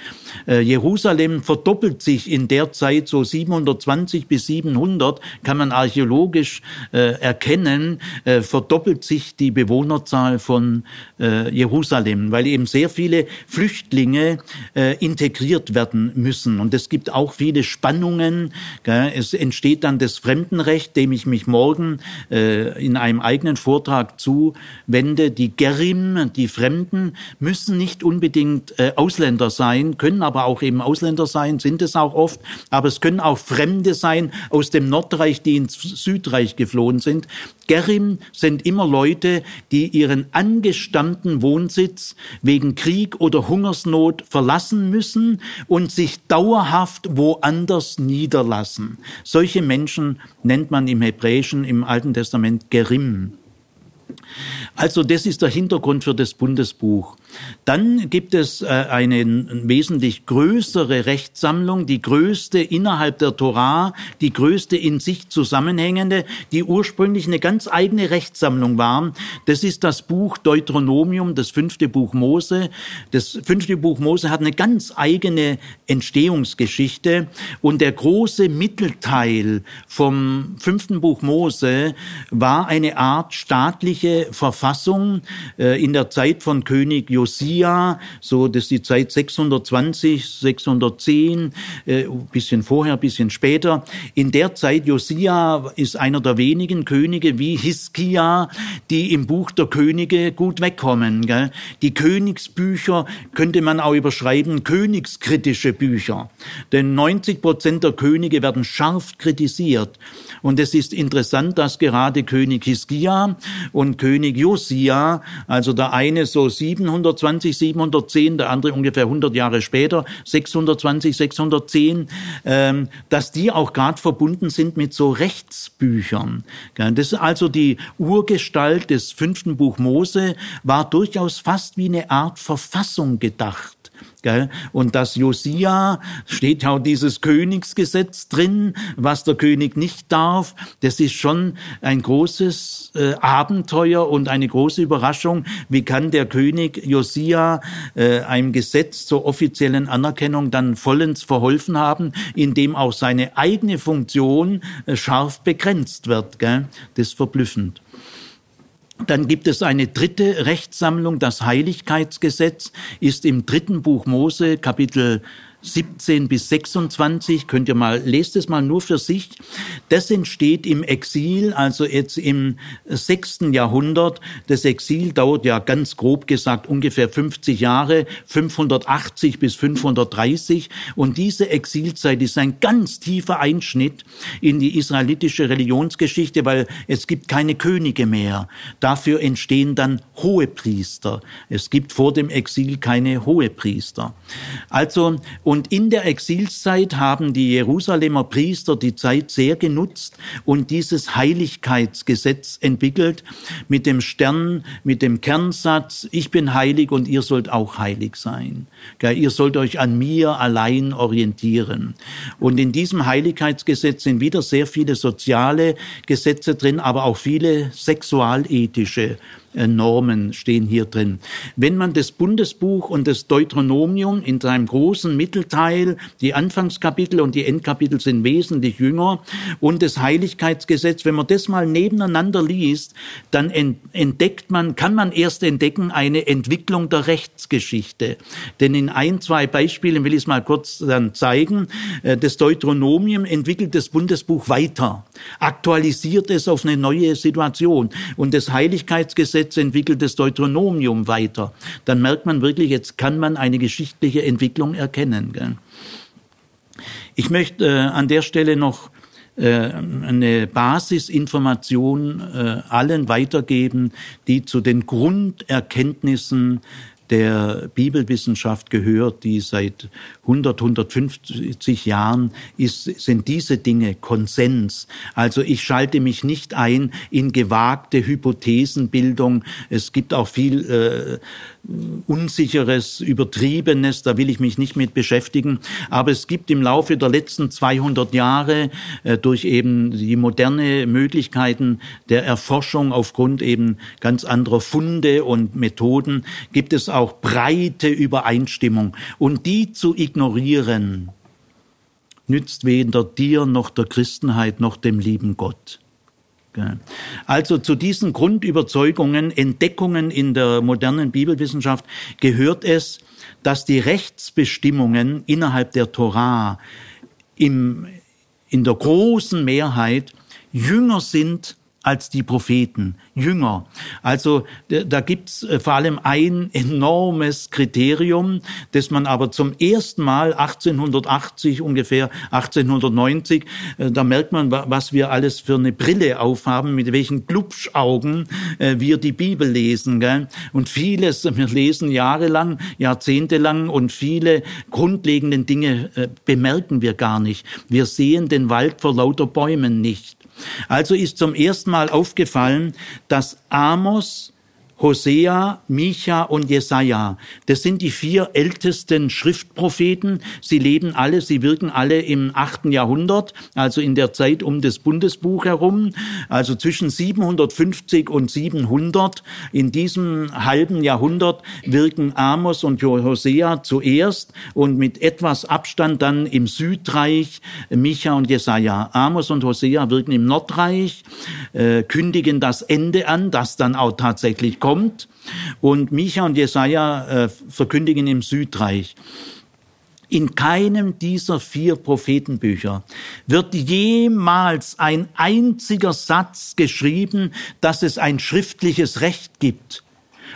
[0.46, 7.20] Äh, Jerusalem verdoppelt sich in der Zeit so 720 bis 700, kann man archäologisch äh,
[7.20, 10.84] erkennen, äh, verdoppelt sich die Bewohnerzahl von
[11.20, 14.38] äh, Jerusalem, weil eben sehr viele Flüchtlinge
[14.74, 16.60] äh, integriert werden müssen.
[16.60, 18.52] Und es gibt auch viele Spannungen.
[18.82, 19.12] Gell?
[19.14, 25.30] Es entsteht dann das Fremdenrecht, dem ich mich morgen äh, in einem eigenen Vortrag zuwende.
[25.30, 31.26] Die Gerim, die Fremden, müssen nicht unbedingt äh, Ausländer sein, können aber auch eben Ausländer
[31.26, 35.56] sein, sind es auch oft, aber es können auch Fremde sein aus dem Nordreich, die
[35.56, 37.26] ins Südreich geflohen sind.
[37.66, 45.90] Gerim sind immer Leute, die ihren angestammten Wohnsitz wegen Krieg oder Hungersnot verlassen müssen und
[45.92, 48.98] sich dauerhaft woanders niederlassen.
[49.24, 53.37] Solche Menschen nennt man im Hebräischen, im Alten Testament Gerim.
[54.76, 57.16] Also das ist der Hintergrund für das Bundesbuch.
[57.64, 59.24] Dann gibt es äh, eine
[59.68, 67.26] wesentlich größere Rechtssammlung, die größte innerhalb der Torah, die größte in sich zusammenhängende, die ursprünglich
[67.26, 69.12] eine ganz eigene Rechtssammlung war.
[69.46, 72.70] Das ist das Buch Deuteronomium, das fünfte Buch Mose.
[73.10, 77.28] Das fünfte Buch Mose hat eine ganz eigene Entstehungsgeschichte
[77.60, 81.94] und der große Mittelteil vom fünften Buch Mose
[82.30, 85.22] war eine Art staatliche Verfassung
[85.58, 91.52] äh, in der Zeit von König Josia, so das ist die Zeit 620, 610,
[91.86, 93.84] äh, bisschen vorher, bisschen später.
[94.14, 98.48] In der Zeit Josia ist einer der wenigen Könige wie Hiskia,
[98.90, 101.26] die im Buch der Könige gut wegkommen.
[101.26, 101.50] Gell?
[101.82, 106.30] Die Königsbücher könnte man auch überschreiben, königskritische Bücher.
[106.72, 109.98] Denn 90 Prozent der Könige werden scharf kritisiert.
[110.42, 113.36] Und es ist interessant, dass gerade König Hiskia
[113.72, 120.04] und König Josia, also der eine so 720, 710, der andere ungefähr 100 Jahre später,
[120.24, 122.08] 620, 610,
[122.44, 126.44] ähm, dass die auch gerade verbunden sind mit so Rechtsbüchern.
[126.74, 132.38] Das ist also die Urgestalt des fünften Buch Mose, war durchaus fast wie eine Art
[132.38, 133.77] Verfassung gedacht.
[134.22, 134.50] Gell?
[134.72, 140.54] Und das Josia steht auch dieses Königsgesetz drin, was der König nicht darf.
[140.80, 145.44] Das ist schon ein großes äh, Abenteuer und eine große Überraschung.
[145.68, 147.60] Wie kann der König Josia
[147.94, 154.62] äh, einem Gesetz zur offiziellen Anerkennung dann vollends verholfen haben, indem auch seine eigene Funktion
[154.86, 156.38] äh, scharf begrenzt wird?
[156.38, 156.66] Gell?
[156.94, 157.80] Das ist verblüffend.
[159.06, 165.22] Dann gibt es eine dritte Rechtssammlung, das Heiligkeitsgesetz ist im dritten Buch Mose, Kapitel
[165.60, 169.30] 17 bis 26, könnt ihr mal, lest es mal nur für sich.
[169.88, 174.20] Das entsteht im Exil, also jetzt im sechsten Jahrhundert.
[174.46, 180.70] Das Exil dauert ja ganz grob gesagt ungefähr 50 Jahre, 580 bis 530.
[180.94, 184.04] Und diese Exilzeit ist ein ganz tiefer Einschnitt
[184.40, 188.48] in die israelitische Religionsgeschichte, weil es gibt keine Könige mehr.
[188.78, 191.20] Dafür entstehen dann Hohepriester.
[191.48, 194.14] Es gibt vor dem Exil keine Hohepriester.
[194.70, 195.16] Also,
[195.48, 202.58] und in der Exilszeit haben die Jerusalemer Priester die Zeit sehr genutzt und dieses Heiligkeitsgesetz
[202.60, 203.24] entwickelt
[203.66, 208.66] mit dem Stern, mit dem Kernsatz, ich bin heilig und ihr sollt auch heilig sein.
[209.00, 211.94] Ihr sollt euch an mir allein orientieren.
[212.38, 219.16] Und in diesem Heiligkeitsgesetz sind wieder sehr viele soziale Gesetze drin, aber auch viele sexualethische
[219.54, 221.18] Normen stehen hier drin.
[221.56, 227.44] Wenn man das Bundesbuch und das Deuteronomium in seinem großen Mittelteil, die Anfangskapitel und die
[227.44, 229.22] Endkapitel sind wesentlich jünger,
[229.60, 232.94] und das Heiligkeitsgesetz, wenn man das mal nebeneinander liest,
[233.30, 238.16] dann entdeckt man, kann man erst entdecken, eine Entwicklung der Rechtsgeschichte.
[238.60, 241.68] Denn in ein, zwei Beispielen will ich es mal kurz dann zeigen.
[242.02, 245.04] Äh, das Deuteronomium entwickelt das Bundesbuch weiter,
[245.40, 247.90] aktualisiert es auf eine neue Situation.
[248.16, 251.52] Und das Heiligkeitsgesetz Gesetz entwickelt das Deuteronomium weiter.
[251.84, 255.32] Dann merkt man wirklich, jetzt kann man eine geschichtliche Entwicklung erkennen.
[255.32, 255.56] Gell?
[257.14, 258.90] Ich möchte äh, an der Stelle noch
[259.36, 263.92] äh, eine Basisinformation äh, allen weitergeben,
[264.26, 266.60] die zu den Grunderkenntnissen
[267.10, 269.88] der Bibelwissenschaft gehört, die seit
[270.22, 274.86] 100, 150 Jahren ist, sind diese Dinge Konsens.
[275.14, 279.44] Also ich schalte mich nicht ein in gewagte Hypothesenbildung.
[279.70, 281.18] Es gibt auch viel äh,
[282.06, 285.58] Unsicheres, Übertriebenes, da will ich mich nicht mit beschäftigen.
[285.90, 288.70] Aber es gibt im Laufe der letzten 200 Jahre
[289.04, 296.24] äh, durch eben die moderne Möglichkeiten der Erforschung aufgrund eben ganz anderer Funde und Methoden,
[296.52, 298.96] gibt es auch breite Übereinstimmung.
[299.18, 301.10] Und die zu ignorieren,
[302.28, 305.80] nützt weder dir noch der Christenheit noch dem lieben Gott.
[307.26, 311.84] Also zu diesen Grundüberzeugungen, Entdeckungen in der modernen Bibelwissenschaft
[312.20, 312.98] gehört es,
[313.42, 316.58] dass die Rechtsbestimmungen innerhalb der Torah
[317.36, 317.86] im,
[318.48, 320.12] in der großen Mehrheit
[320.52, 321.56] jünger sind
[321.88, 323.64] als die Propheten, Jünger.
[324.02, 330.34] Also da gibt's äh, vor allem ein enormes Kriterium, das man aber zum ersten Mal
[330.34, 333.46] 1880 ungefähr, 1890,
[333.78, 338.28] äh, da merkt man, was wir alles für eine Brille aufhaben, mit welchen Glubschaugen
[338.58, 339.98] äh, wir die Bibel lesen.
[339.98, 340.28] Gell?
[340.52, 345.90] Und vieles, wir lesen jahrelang, jahrzehntelang und viele grundlegenden Dinge
[346.26, 347.46] bemerken wir gar nicht.
[347.68, 350.17] Wir sehen den Wald vor lauter Bäumen nicht.
[350.68, 352.74] Also ist zum ersten Mal aufgefallen,
[353.08, 354.32] dass Amos
[354.80, 357.18] Hosea, Micha und Jesaja.
[357.46, 360.20] Das sind die vier ältesten Schriftpropheten.
[360.40, 364.78] Sie leben alle, sie wirken alle im achten Jahrhundert, also in der Zeit um das
[364.78, 365.90] Bundesbuch herum,
[366.28, 369.24] also zwischen 750 und 700.
[369.52, 376.46] In diesem halben Jahrhundert wirken Amos und Hosea zuerst und mit etwas Abstand dann im
[376.46, 378.90] Südreich Micha und Jesaja.
[378.92, 381.02] Amos und Hosea wirken im Nordreich,
[381.52, 385.08] äh, kündigen das Ende an, das dann auch tatsächlich kommt kommt.
[385.62, 388.96] Und Micha und Jesaja äh, verkündigen im Südreich.
[390.10, 392.82] In keinem dieser vier Prophetenbücher
[393.26, 399.84] wird jemals ein einziger Satz geschrieben, dass es ein schriftliches Recht gibt.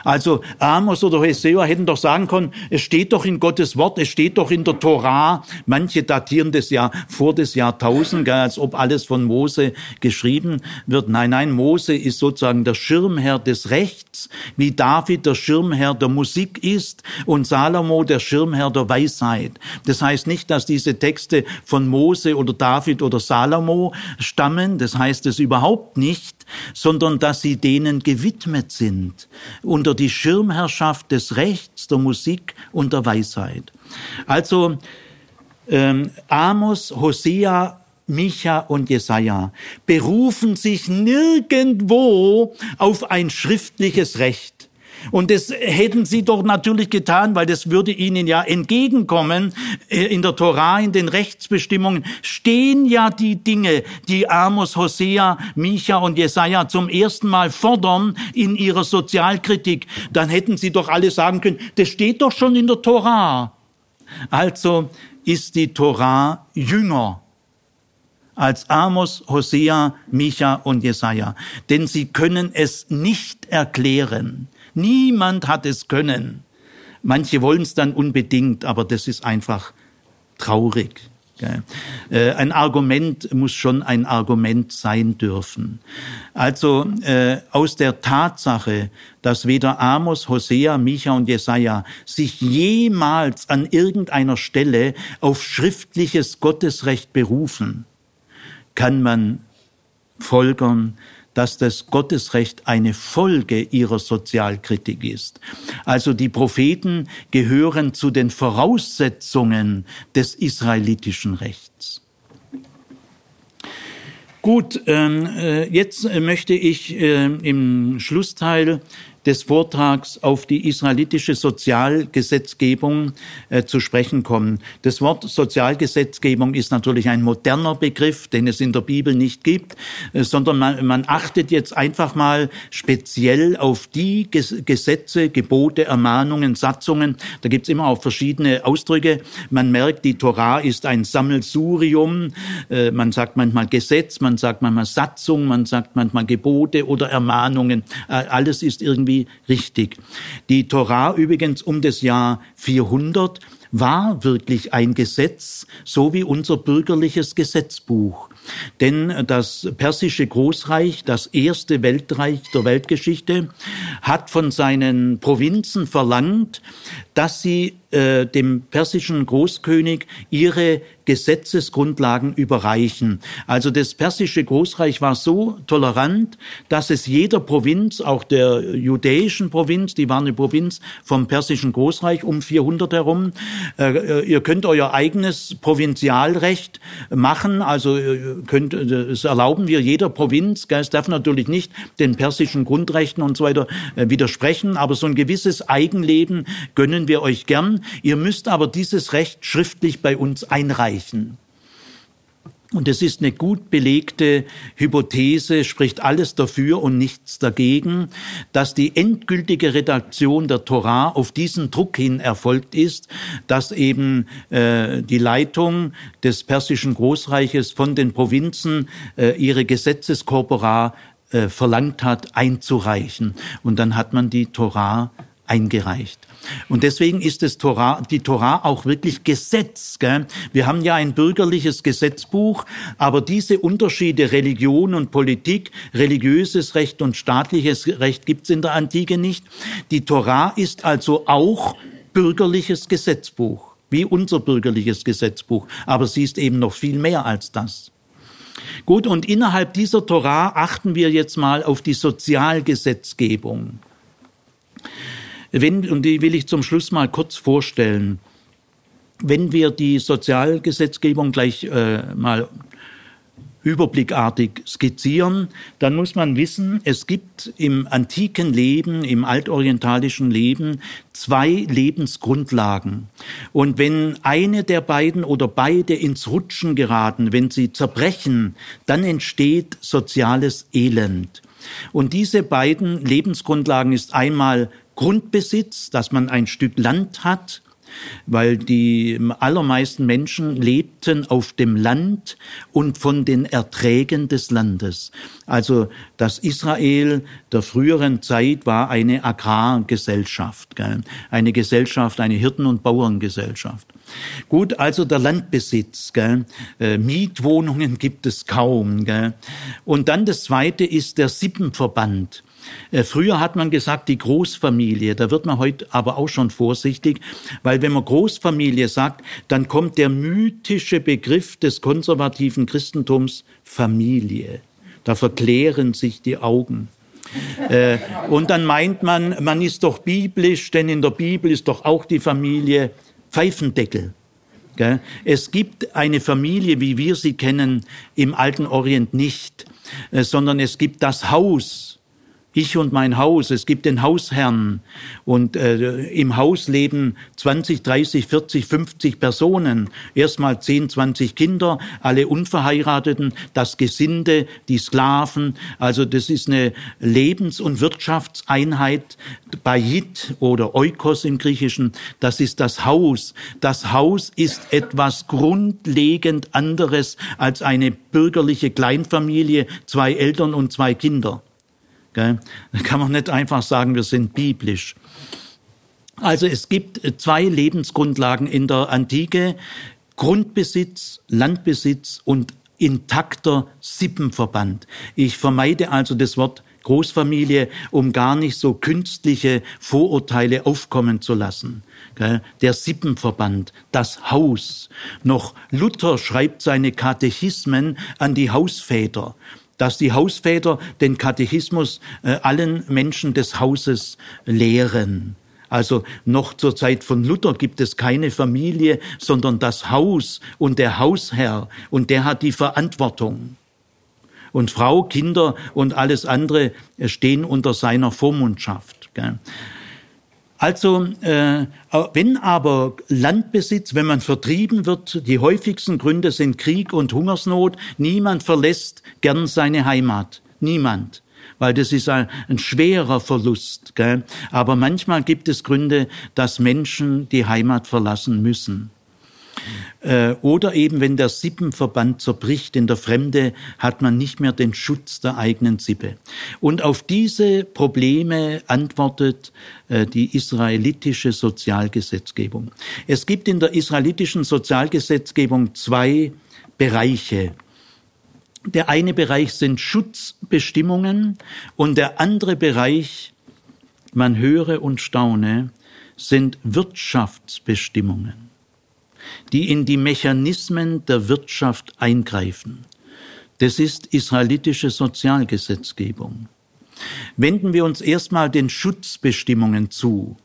[0.04, 4.08] Also Amos oder Hosea hätten doch sagen können, es steht doch in Gottes Wort, es
[4.08, 5.44] steht doch in der Torah.
[5.66, 11.08] Manche datieren das ja vor des Jahrtausend, als ob alles von Mose geschrieben wird.
[11.08, 16.62] Nein, nein, Mose ist sozusagen der Schirmherr des Rechts, wie David der Schirmherr der Musik
[16.62, 19.52] ist und Salomo der Schirmherr der Weisheit.
[19.86, 25.26] Das heißt nicht, dass diese Texte von Mose oder David oder Salomo stammen, das heißt
[25.26, 29.28] es überhaupt nicht, sondern dass sie denen gewidmet sind,
[29.62, 33.72] unter die Schirmherrschaft des Rechts, der Musik und der Weisheit.
[34.26, 34.78] Also
[35.68, 39.52] ähm, Amos, Hosea, Micha und Jesaja
[39.86, 44.61] berufen sich nirgendwo auf ein schriftliches Recht.
[45.10, 49.52] Und das hätten sie doch natürlich getan, weil das würde ihnen ja entgegenkommen.
[49.88, 55.96] Äh, in der Torah, in den Rechtsbestimmungen stehen ja die Dinge, die Amos, Hosea, Micha
[55.96, 59.86] und Jesaja zum ersten Mal fordern in ihrer Sozialkritik.
[60.12, 63.52] Dann hätten sie doch alle sagen können, das steht doch schon in der Torah.
[64.30, 64.90] Also
[65.24, 67.22] ist die Torah jünger
[68.34, 71.34] als Amos, Hosea, Micha und Jesaja.
[71.68, 74.48] Denn sie können es nicht erklären.
[74.74, 76.44] Niemand hat es können.
[77.02, 79.72] Manche wollen es dann unbedingt, aber das ist einfach
[80.38, 81.00] traurig.
[82.10, 85.80] Äh, ein Argument muss schon ein Argument sein dürfen.
[86.34, 88.90] Also äh, aus der Tatsache,
[89.22, 97.12] dass weder Amos, Hosea, Micha und Jesaja sich jemals an irgendeiner Stelle auf schriftliches Gottesrecht
[97.12, 97.86] berufen,
[98.74, 99.40] kann man
[100.18, 100.96] folgern,
[101.34, 105.40] dass das Gottesrecht eine Folge ihrer Sozialkritik ist.
[105.84, 112.02] Also die Propheten gehören zu den Voraussetzungen des israelitischen Rechts.
[114.42, 118.80] Gut, ähm, äh, jetzt möchte ich äh, im Schlussteil
[119.26, 123.12] des Vortrags auf die israelitische Sozialgesetzgebung
[123.50, 124.58] äh, zu sprechen kommen.
[124.82, 129.76] Das Wort Sozialgesetzgebung ist natürlich ein moderner Begriff, den es in der Bibel nicht gibt,
[130.12, 137.16] äh, sondern man, man, achtet jetzt einfach mal speziell auf die Gesetze, Gebote, Ermahnungen, Satzungen.
[137.42, 139.20] Da gibt's immer auch verschiedene Ausdrücke.
[139.50, 142.28] Man merkt, die Torah ist ein Sammelsurium.
[142.70, 147.84] Äh, man sagt manchmal Gesetz, man sagt manchmal Satzung, man sagt manchmal Gebote oder Ermahnungen.
[148.08, 149.96] Äh, alles ist irgendwie irgendwie richtig.
[150.48, 153.40] Die Torah übrigens um das Jahr 400
[153.70, 158.28] war wirklich ein Gesetz, so wie unser bürgerliches Gesetzbuch.
[158.80, 163.48] Denn das persische Großreich, das erste Weltreich der Weltgeschichte,
[164.02, 166.62] hat von seinen Provinzen verlangt,
[167.14, 173.20] dass sie äh, dem persischen Großkönig ihre Gesetzesgrundlagen überreichen.
[173.46, 176.38] Also das persische Großreich war so tolerant,
[176.68, 182.24] dass es jeder Provinz, auch der judäischen Provinz, die war eine Provinz vom persischen Großreich
[182.24, 183.32] um 400 herum,
[183.78, 186.80] äh, äh, ihr könnt euer eigenes Provinzialrecht
[187.10, 192.64] machen, also äh, könnt, das erlauben wir jeder Provinz, es darf natürlich nicht den persischen
[192.64, 193.66] Grundrechten und so weiter
[193.96, 197.84] äh, widersprechen, aber so ein gewisses Eigenleben gönnen wir euch gern.
[198.02, 201.38] Ihr müsst aber dieses Recht schriftlich bei uns einreichen.
[202.72, 204.44] Und es ist eine gut belegte
[204.76, 208.08] Hypothese, spricht alles dafür und nichts dagegen,
[208.52, 213.08] dass die endgültige Redaktion der Torah auf diesen Druck hin erfolgt ist,
[213.46, 215.92] dass eben äh, die Leitung
[216.22, 220.94] des persischen Großreiches von den Provinzen äh, ihre Gesetzeskorpora
[221.30, 223.34] äh, verlangt hat, einzureichen.
[223.62, 225.10] Und dann hat man die Torah
[225.46, 226.26] eingereicht.
[226.68, 229.98] Und deswegen ist das Torah, die Torah auch wirklich Gesetz.
[229.98, 230.26] Gell?
[230.52, 232.64] Wir haben ja ein bürgerliches Gesetzbuch,
[232.98, 238.72] aber diese Unterschiede Religion und Politik, religiöses Recht und staatliches Recht gibt es in der
[238.72, 239.44] Antike nicht.
[239.90, 241.76] Die Torah ist also auch
[242.12, 247.90] bürgerliches Gesetzbuch, wie unser bürgerliches Gesetzbuch, aber sie ist eben noch viel mehr als das.
[248.84, 253.78] Gut, und innerhalb dieser Torah achten wir jetzt mal auf die Sozialgesetzgebung.
[255.52, 258.18] Wenn, und die will ich zum Schluss mal kurz vorstellen,
[259.22, 262.48] wenn wir die Sozialgesetzgebung gleich äh, mal
[263.62, 265.48] überblickartig skizzieren,
[265.78, 270.80] dann muss man wissen, es gibt im antiken Leben, im altorientalischen Leben
[271.12, 273.06] zwei Lebensgrundlagen.
[273.52, 279.76] Und wenn eine der beiden oder beide ins Rutschen geraten, wenn sie zerbrechen, dann entsteht
[279.80, 281.42] soziales Elend.
[281.92, 287.62] Und diese beiden Lebensgrundlagen ist einmal Grundbesitz, dass man ein Stück Land hat,
[288.26, 292.36] weil die allermeisten Menschen lebten auf dem Land
[292.72, 295.12] und von den Erträgen des Landes.
[295.46, 301.02] Also das Israel der früheren Zeit war eine Agrargesellschaft, gell?
[301.30, 303.86] eine Gesellschaft, eine Hirten- und Bauerngesellschaft.
[304.48, 306.44] Gut, also der Landbesitz, gell?
[306.78, 309.04] Äh, Mietwohnungen gibt es kaum.
[309.04, 309.34] Gell?
[309.84, 312.42] Und dann das Zweite ist der Sippenverband.
[312.90, 317.20] Äh, früher hat man gesagt, die Großfamilie, da wird man heute aber auch schon vorsichtig,
[317.62, 324.60] weil wenn man Großfamilie sagt, dann kommt der mythische Begriff des konservativen Christentums Familie.
[325.04, 326.88] Da verklären sich die Augen.
[327.68, 327.98] Äh,
[328.28, 332.04] und dann meint man, man ist doch biblisch, denn in der Bibel ist doch auch
[332.04, 332.90] die Familie
[333.30, 334.12] Pfeifendeckel.
[335.24, 339.66] Es gibt eine Familie, wie wir sie kennen, im alten Orient nicht,
[340.10, 341.98] äh, sondern es gibt das Haus,
[342.54, 344.80] ich und mein Haus, es gibt den Hausherrn
[345.24, 349.90] und äh, im Haus leben 20, 30, 40, 50 Personen.
[350.14, 355.54] Erstmal 10, 20 Kinder, alle Unverheirateten, das Gesinde, die Sklaven.
[355.78, 359.16] Also das ist eine Lebens- und Wirtschaftseinheit.
[359.64, 363.34] Bayit oder Oikos im Griechischen, das ist das Haus.
[363.60, 371.42] Das Haus ist etwas grundlegend anderes als eine bürgerliche Kleinfamilie, zwei Eltern und zwei Kinder.
[372.14, 372.38] Da
[372.82, 374.94] kann man nicht einfach sagen, wir sind biblisch.
[376.16, 379.56] Also es gibt zwei Lebensgrundlagen in der Antike.
[380.16, 384.86] Grundbesitz, Landbesitz und intakter Sippenverband.
[385.16, 391.82] Ich vermeide also das Wort Großfamilie, um gar nicht so künstliche Vorurteile aufkommen zu lassen.
[392.60, 394.88] Der Sippenverband, das Haus.
[395.22, 399.34] Noch Luther schreibt seine Katechismen an die Hausväter
[399.82, 405.34] dass die Hausväter den Katechismus äh, allen Menschen des Hauses lehren.
[405.70, 411.00] Also noch zur Zeit von Luther gibt es keine Familie, sondern das Haus und der
[411.00, 413.56] Hausherr und der hat die Verantwortung.
[414.52, 416.70] Und Frau, Kinder und alles andere
[417.06, 419.10] stehen unter seiner Vormundschaft.
[420.62, 421.66] Also äh,
[422.12, 428.44] wenn aber Landbesitz, wenn man vertrieben wird, die häufigsten Gründe sind Krieg und Hungersnot, niemand
[428.44, 430.40] verlässt gern seine Heimat.
[430.60, 431.22] Niemand
[431.58, 433.94] weil das ist ein, ein schwerer Verlust.
[433.94, 434.24] Gell?
[434.50, 438.90] Aber manchmal gibt es Gründe, dass Menschen die Heimat verlassen müssen.
[440.00, 444.74] Äh, oder eben, wenn der Sippenverband zerbricht in der Fremde, hat man nicht mehr den
[444.74, 446.16] Schutz der eigenen Sippe.
[446.60, 449.52] Und auf diese Probleme antwortet
[449.88, 452.72] äh, die israelitische Sozialgesetzgebung.
[453.06, 456.32] Es gibt in der israelitischen Sozialgesetzgebung zwei
[456.78, 457.54] Bereiche.
[458.64, 461.38] Der eine Bereich sind Schutzbestimmungen
[461.76, 463.32] und der andere Bereich,
[464.14, 465.70] man höre und staune,
[466.16, 468.51] sind Wirtschaftsbestimmungen
[469.52, 472.84] die in die Mechanismen der Wirtschaft eingreifen.
[473.58, 476.48] Das ist israelitische Sozialgesetzgebung.
[477.36, 480.36] Wenden wir uns erstmal den Schutzbestimmungen zu.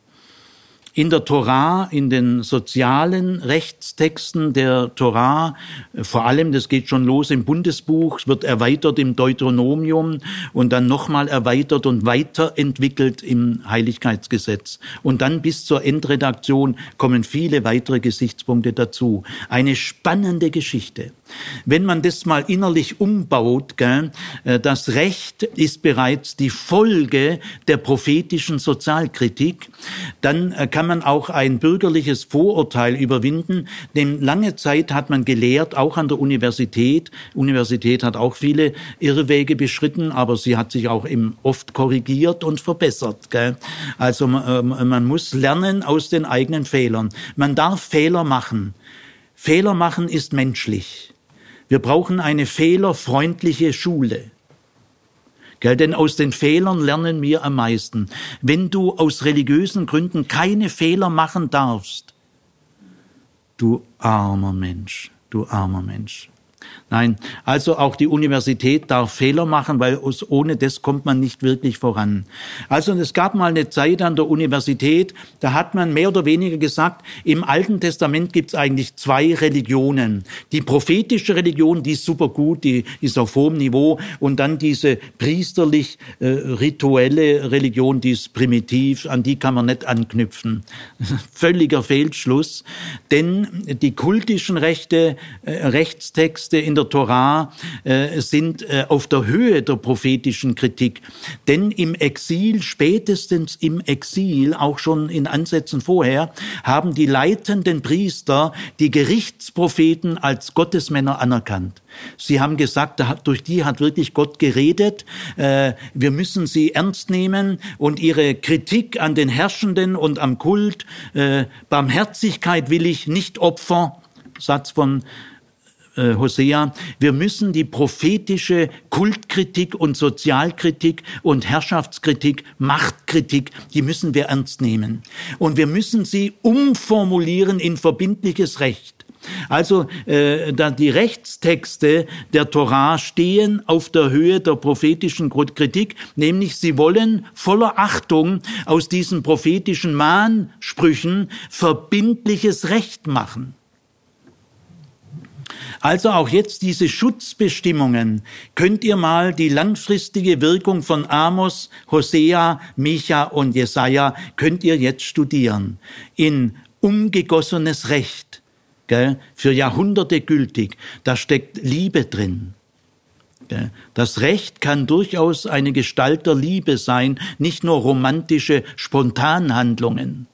[0.97, 5.55] In der Torah, in den sozialen Rechtstexten der Torah,
[6.01, 10.17] vor allem, das geht schon los im Bundesbuch, wird erweitert im Deuteronomium
[10.53, 14.79] und dann nochmal erweitert und weiterentwickelt im Heiligkeitsgesetz.
[15.03, 19.21] Und dann bis zur Endredaktion kommen viele weitere Gesichtspunkte dazu.
[19.49, 21.11] Eine spannende Geschichte.
[21.65, 24.11] Wenn man das mal innerlich umbaut, gell,
[24.43, 29.69] äh, das Recht ist bereits die Folge der prophetischen Sozialkritik,
[30.21, 35.75] dann äh, kann man auch ein bürgerliches Vorurteil überwinden, denn lange Zeit hat man gelehrt,
[35.75, 41.05] auch an der Universität, Universität hat auch viele Irrwege beschritten, aber sie hat sich auch
[41.43, 43.29] oft korrigiert und verbessert.
[43.29, 43.57] Gell.
[43.97, 47.09] Also ähm, man muss lernen aus den eigenen Fehlern.
[47.35, 48.73] Man darf Fehler machen.
[49.35, 51.13] Fehler machen ist menschlich.
[51.69, 54.31] Wir brauchen eine fehlerfreundliche Schule.
[55.59, 58.09] Gell, denn aus den Fehlern lernen wir am meisten.
[58.41, 62.13] Wenn du aus religiösen Gründen keine Fehler machen darfst,
[63.57, 66.29] du armer Mensch, du armer Mensch.
[66.89, 71.79] Nein, also auch die Universität darf Fehler machen, weil ohne das kommt man nicht wirklich
[71.79, 72.25] voran.
[72.69, 76.55] Also es gab mal eine Zeit an der Universität, da hat man mehr oder weniger
[76.55, 80.23] gesagt, im Alten Testament gibt es eigentlich zwei Religionen.
[80.53, 84.95] Die prophetische Religion, die ist super gut, die ist auf hohem Niveau, und dann diese
[85.17, 90.63] priesterlich äh, rituelle Religion, die ist primitiv, an die kann man nicht anknüpfen.
[91.33, 92.63] Völliger Fehlschluss,
[93.11, 97.51] denn die kultischen Rechte, äh, Rechtstexte in der Torah
[97.83, 101.01] äh, sind äh, auf der Höhe der prophetischen Kritik.
[101.47, 106.31] Denn im Exil, spätestens im Exil, auch schon in Ansätzen vorher,
[106.63, 111.81] haben die leitenden Priester die Gerichtspropheten als Gottesmänner anerkannt.
[112.17, 115.05] Sie haben gesagt, durch die hat wirklich Gott geredet.
[115.35, 120.85] Äh, wir müssen sie ernst nehmen und ihre Kritik an den Herrschenden und am Kult,
[121.13, 124.01] äh, Barmherzigkeit will ich, nicht Opfer,
[124.39, 125.03] Satz von
[125.97, 134.25] äh, Hosea, wir müssen die prophetische Kultkritik und Sozialkritik und Herrschaftskritik, Machtkritik, die müssen wir
[134.25, 135.03] ernst nehmen.
[135.39, 138.97] Und wir müssen sie umformulieren in verbindliches Recht.
[139.49, 146.55] Also äh, da die Rechtstexte der Torah stehen auf der Höhe der prophetischen Kritik, nämlich
[146.55, 153.56] sie wollen voller Achtung aus diesen prophetischen Mahnsprüchen verbindliches Recht machen.
[155.79, 158.21] Also auch jetzt diese Schutzbestimmungen.
[158.55, 165.03] Könnt ihr mal die langfristige Wirkung von Amos, Hosea, Micha und Jesaja, könnt ihr jetzt
[165.03, 165.77] studieren.
[166.15, 168.41] In umgegossenes Recht,
[168.87, 170.77] gell, für Jahrhunderte gültig.
[171.03, 172.53] Da steckt Liebe drin.
[173.93, 180.27] Das Recht kann durchaus eine Gestalt der Liebe sein, nicht nur romantische Spontanhandlungen.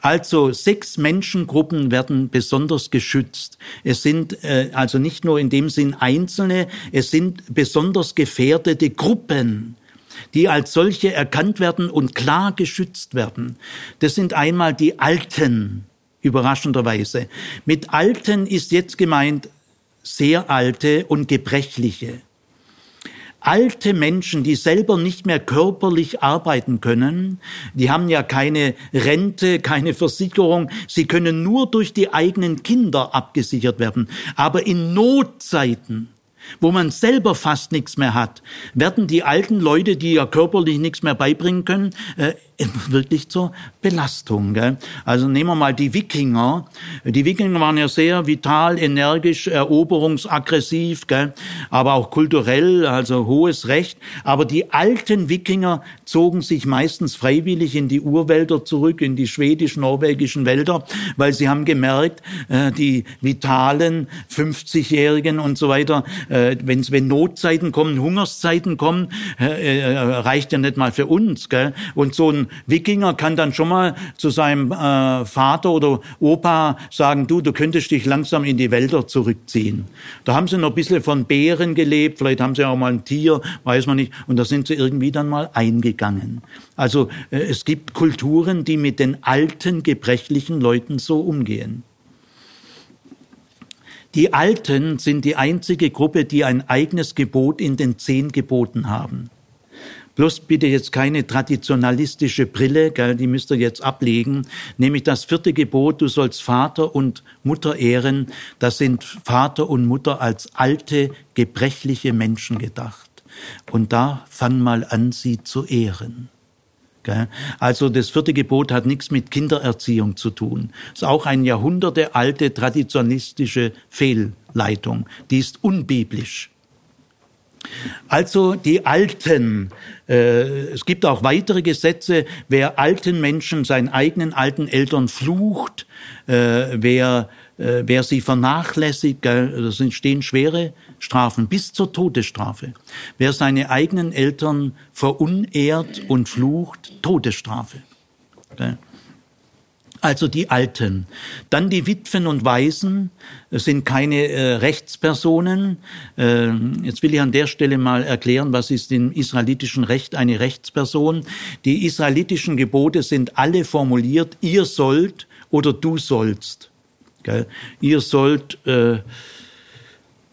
[0.00, 3.58] Also sechs Menschengruppen werden besonders geschützt.
[3.82, 9.76] Es sind äh, also nicht nur in dem Sinn Einzelne, es sind besonders gefährdete Gruppen
[10.32, 13.56] die als solche erkannt werden und klar geschützt werden.
[13.98, 15.84] Das sind einmal die Alten,
[16.22, 17.28] überraschenderweise.
[17.64, 19.48] Mit Alten ist jetzt gemeint
[20.02, 22.20] sehr alte und gebrechliche
[23.44, 27.38] alte Menschen, die selber nicht mehr körperlich arbeiten können,
[27.74, 33.78] die haben ja keine Rente, keine Versicherung, sie können nur durch die eigenen Kinder abgesichert
[33.78, 34.08] werden.
[34.36, 36.08] Aber in Notzeiten,
[36.60, 38.42] wo man selber fast nichts mehr hat,
[38.74, 42.32] werden die alten Leute, die ja körperlich nichts mehr beibringen können, äh,
[42.88, 43.52] wirklich zur
[43.82, 44.54] Belastung.
[44.54, 44.76] Gell?
[45.04, 46.66] Also nehmen wir mal die Wikinger.
[47.04, 51.34] Die Wikinger waren ja sehr vital, energisch, eroberungsaggressiv, gell?
[51.70, 53.98] aber auch kulturell, also hohes Recht.
[54.22, 60.46] Aber die alten Wikinger zogen sich meistens freiwillig in die Urwälder zurück, in die schwedisch-norwegischen
[60.46, 60.84] Wälder,
[61.16, 67.72] weil sie haben gemerkt, äh, die vitalen 50-Jährigen und so weiter, äh, wenn, wenn Notzeiten
[67.72, 71.48] kommen, Hungerszeiten kommen, äh, reicht ja nicht mal für uns.
[71.48, 71.74] Gell?
[71.94, 77.26] Und so ein Wikinger kann dann schon mal zu seinem äh, Vater oder Opa sagen,
[77.26, 79.84] du, du könntest dich langsam in die Wälder zurückziehen.
[80.24, 83.04] Da haben sie noch ein bisschen von Bären gelebt, vielleicht haben sie auch mal ein
[83.04, 86.42] Tier, weiß man nicht, und da sind sie irgendwie dann mal eingegangen.
[86.76, 91.82] Also äh, es gibt Kulturen, die mit den alten, gebrechlichen Leuten so umgehen.
[94.14, 99.28] Die Alten sind die einzige Gruppe, die ein eigenes Gebot in den zehn Geboten haben.
[100.16, 104.46] Bloß bitte jetzt keine traditionalistische Brille, gell, die müsst ihr jetzt ablegen.
[104.78, 108.28] Nämlich das vierte Gebot, du sollst Vater und Mutter ehren.
[108.58, 113.10] Das sind Vater und Mutter als alte, gebrechliche Menschen gedacht.
[113.72, 116.28] Und da fang mal an, sie zu ehren.
[117.58, 120.70] Also das vierte Gebot hat nichts mit Kindererziehung zu tun.
[120.94, 125.06] Ist auch eine jahrhundertealte traditionalistische Fehlleitung.
[125.30, 126.53] Die ist unbiblisch.
[128.08, 129.70] Also die Alten.
[130.08, 135.86] Äh, es gibt auch weitere Gesetze, wer alten Menschen, seinen eigenen alten Eltern flucht,
[136.26, 136.32] äh,
[136.74, 142.74] wer, äh, wer sie vernachlässigt, das stehen schwere Strafen bis zur Todesstrafe.
[143.18, 147.78] Wer seine eigenen Eltern verunehrt und flucht, Todesstrafe
[150.04, 151.06] also die Alten.
[151.48, 153.10] Dann die Witwen und Waisen
[153.50, 155.78] sind keine äh, Rechtspersonen.
[156.18, 156.48] Äh,
[156.82, 161.24] jetzt will ich an der Stelle mal erklären, was ist im israelitischen Recht eine Rechtsperson.
[161.64, 166.70] Die israelitischen Gebote sind alle formuliert, ihr sollt oder du sollst.
[167.22, 167.46] Gell?
[167.80, 168.98] Ihr sollt äh,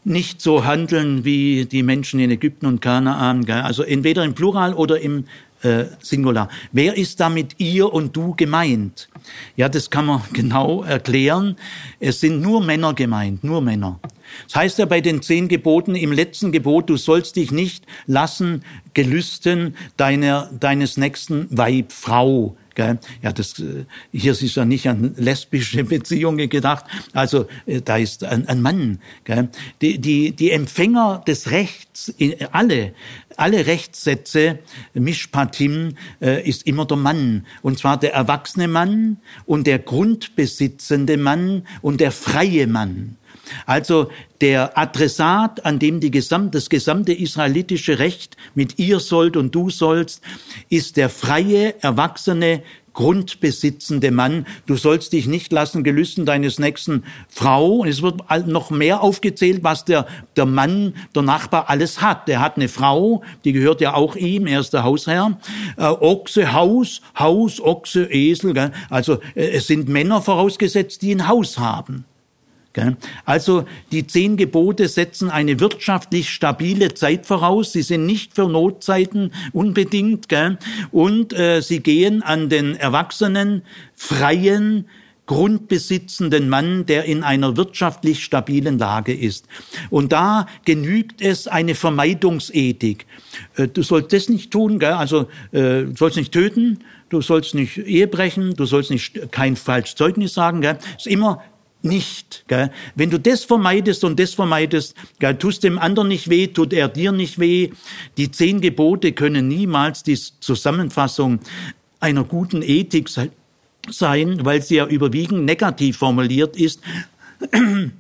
[0.04, 3.50] nicht so handeln wie die Menschen in Ägypten und Kanaan.
[3.50, 5.26] Also entweder im Plural oder im
[5.62, 6.50] äh, Singular.
[6.74, 9.08] Wer ist damit ihr und du gemeint?
[9.56, 11.56] Ja, das kann man genau erklären.
[12.00, 14.00] Es sind nur Männer gemeint, nur Männer.
[14.48, 18.64] Das heißt ja bei den zehn Geboten im letzten Gebot, du sollst dich nicht lassen
[18.94, 22.56] gelüsten deiner, deines nächsten Weib, Frau.
[22.74, 23.00] Gell?
[23.22, 26.86] Ja, das, äh, hier ist ja nicht an lesbische Beziehungen gedacht.
[27.14, 29.00] Also äh, da ist ein, ein Mann.
[29.26, 29.50] Gell?
[29.82, 32.14] Die, die, die Empfänger des Rechts,
[32.52, 32.94] alle,
[33.42, 34.60] alle Rechtssätze,
[34.94, 37.46] Mishpatim, äh, ist immer der Mann.
[37.62, 43.18] Und zwar der erwachsene Mann und der grundbesitzende Mann und der freie Mann.
[43.66, 49.54] Also der Adressat, an dem die gesamte, das gesamte israelitische Recht mit ihr sollt und
[49.54, 50.22] du sollst,
[50.70, 52.64] ist der freie, erwachsene,
[52.94, 54.46] grundbesitzende Mann.
[54.66, 57.78] Du sollst dich nicht lassen gelüsten deines nächsten Frau.
[57.78, 62.28] Und es wird noch mehr aufgezählt, was der, der Mann, der Nachbar alles hat.
[62.28, 65.38] Der hat eine Frau, die gehört ja auch ihm, er ist der Hausherr.
[65.78, 68.54] Äh, Ochse, Haus, Haus, Ochse, Esel.
[68.54, 68.72] Gell?
[68.90, 72.06] Also äh, es sind Männer vorausgesetzt, die ein Haus haben.
[73.26, 77.74] Also die zehn Gebote setzen eine wirtschaftlich stabile Zeit voraus.
[77.74, 80.28] Sie sind nicht für Notzeiten unbedingt.
[80.92, 83.64] Und äh, sie gehen an den erwachsenen,
[83.96, 84.86] freien,
[85.32, 89.48] grundbesitzenden Mann, der in einer wirtschaftlich stabilen Lage ist.
[89.90, 93.06] Und da genügt es eine Vermeidungsethik.
[93.56, 97.78] Äh, du sollst das nicht tun, also äh, du sollst nicht töten, du sollst nicht
[97.78, 100.60] Ehe brechen, du sollst nicht kein falsches Zeugnis sagen.
[100.60, 100.78] Gell?
[100.98, 101.42] ist immer
[101.84, 102.46] nicht.
[102.48, 102.72] Gell?
[102.96, 106.88] Wenn du das vermeidest und das vermeidest, gell, tust dem anderen nicht weh, tut er
[106.88, 107.72] dir nicht weh.
[108.18, 111.40] Die zehn Gebote können niemals die Zusammenfassung
[112.00, 116.82] einer guten Ethik sein, weil sie ja überwiegend negativ formuliert ist,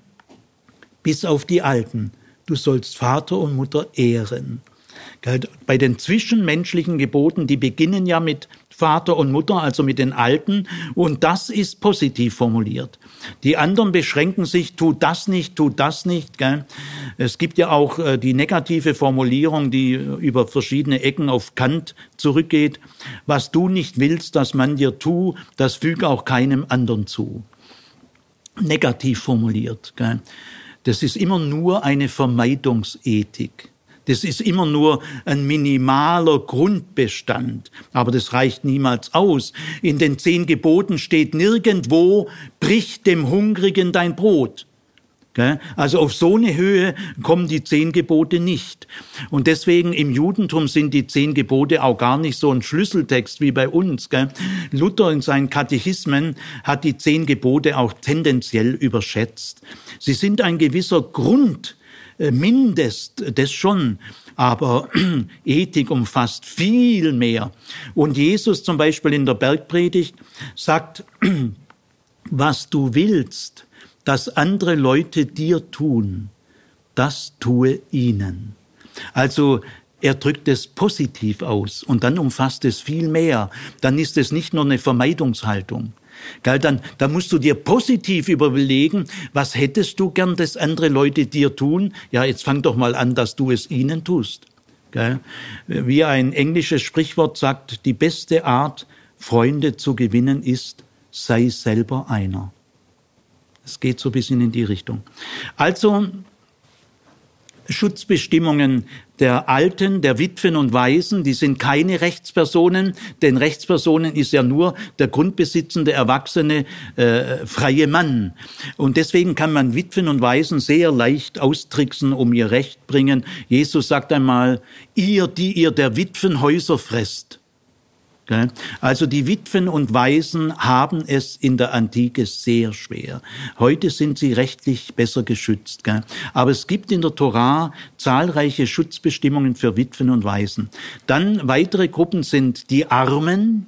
[1.03, 2.11] bis auf die Alten.
[2.45, 4.61] Du sollst Vater und Mutter ehren.
[5.67, 10.67] Bei den zwischenmenschlichen Geboten, die beginnen ja mit Vater und Mutter, also mit den Alten,
[10.95, 12.97] und das ist positiv formuliert.
[13.43, 16.39] Die anderen beschränken sich, tu das nicht, tu das nicht.
[16.39, 16.65] Gell?
[17.19, 22.79] Es gibt ja auch äh, die negative Formulierung, die über verschiedene Ecken auf Kant zurückgeht.
[23.27, 27.43] Was du nicht willst, dass man dir tu, das füge auch keinem anderen zu.
[28.59, 29.93] Negativ formuliert.
[29.95, 30.19] Gell?
[30.83, 33.70] Das ist immer nur eine Vermeidungsethik.
[34.11, 39.53] Das ist immer nur ein minimaler Grundbestand, aber das reicht niemals aus.
[39.81, 42.27] In den zehn Geboten steht nirgendwo,
[42.59, 44.67] brich dem Hungrigen dein Brot.
[45.77, 46.93] Also auf so eine Höhe
[47.23, 48.85] kommen die zehn Gebote nicht.
[49.29, 53.53] Und deswegen im Judentum sind die zehn Gebote auch gar nicht so ein Schlüsseltext wie
[53.53, 54.09] bei uns.
[54.71, 56.35] Luther in seinen Katechismen
[56.65, 59.61] hat die zehn Gebote auch tendenziell überschätzt.
[59.99, 61.77] Sie sind ein gewisser Grund,
[62.17, 63.99] Mindest, das schon,
[64.35, 64.89] aber
[65.45, 67.51] Ethik umfasst viel mehr.
[67.95, 70.15] Und Jesus zum Beispiel in der Bergpredigt
[70.55, 71.03] sagt,
[72.29, 73.65] was du willst,
[74.03, 76.29] dass andere Leute dir tun,
[76.95, 78.55] das tue ihnen.
[79.13, 79.61] Also
[80.01, 83.49] er drückt es positiv aus und dann umfasst es viel mehr.
[83.81, 85.93] Dann ist es nicht nur eine Vermeidungshaltung.
[86.43, 91.55] Dann, dann musst du dir positiv überlegen, was hättest du gern, dass andere Leute dir
[91.55, 91.93] tun?
[92.11, 94.45] Ja, jetzt fang doch mal an, dass du es ihnen tust.
[95.67, 102.51] Wie ein englisches Sprichwort sagt, die beste Art, Freunde zu gewinnen, ist, sei selber einer.
[103.63, 105.03] Es geht so ein bisschen in die Richtung.
[105.55, 106.07] Also,
[107.71, 108.85] Schutzbestimmungen
[109.19, 114.73] der Alten, der Witwen und Waisen, die sind keine Rechtspersonen, denn Rechtspersonen ist ja nur
[114.97, 116.65] der grundbesitzende, erwachsene,
[116.95, 118.33] äh, freie Mann.
[118.77, 123.23] Und deswegen kann man Witwen und Waisen sehr leicht austricksen, um ihr Recht bringen.
[123.47, 124.61] Jesus sagt einmal,
[124.95, 127.40] ihr, die ihr der Witwenhäuser fresst,
[128.81, 133.21] also die Witwen und Waisen haben es in der Antike sehr schwer.
[133.59, 135.83] Heute sind sie rechtlich besser geschützt.
[136.33, 140.69] Aber es gibt in der Torah zahlreiche Schutzbestimmungen für Witwen und Waisen.
[141.07, 143.67] Dann weitere Gruppen sind die Armen,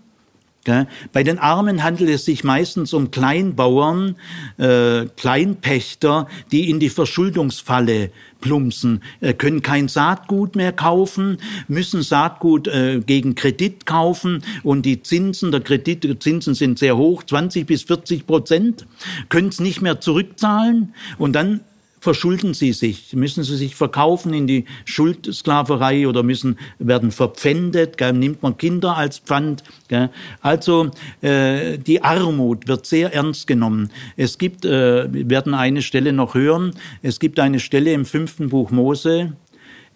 [1.12, 4.16] bei den Armen handelt es sich meistens um Kleinbauern,
[4.58, 8.12] äh, Kleinpächter, die in die Verschuldungsfalle
[8.42, 11.38] plumpsen, äh, können kein Saatgut mehr kaufen,
[11.68, 17.24] müssen Saatgut äh, gegen Kredit kaufen und die Zinsen, der Kredit, Zinsen sind sehr hoch,
[17.24, 18.86] 20 bis 40 Prozent,
[19.30, 21.62] können es nicht mehr zurückzahlen und dann
[22.04, 28.12] verschulden sie sich, müssen sie sich verkaufen in die Schuldsklaverei oder müssen werden verpfändet, gell,
[28.12, 29.64] nimmt man Kinder als Pfand.
[29.88, 30.10] Gell.
[30.42, 30.92] Also
[31.22, 33.90] äh, die Armut wird sehr ernst genommen.
[34.18, 38.50] Es gibt, äh, wir werden eine Stelle noch hören, es gibt eine Stelle im fünften
[38.50, 39.38] Buch Mose,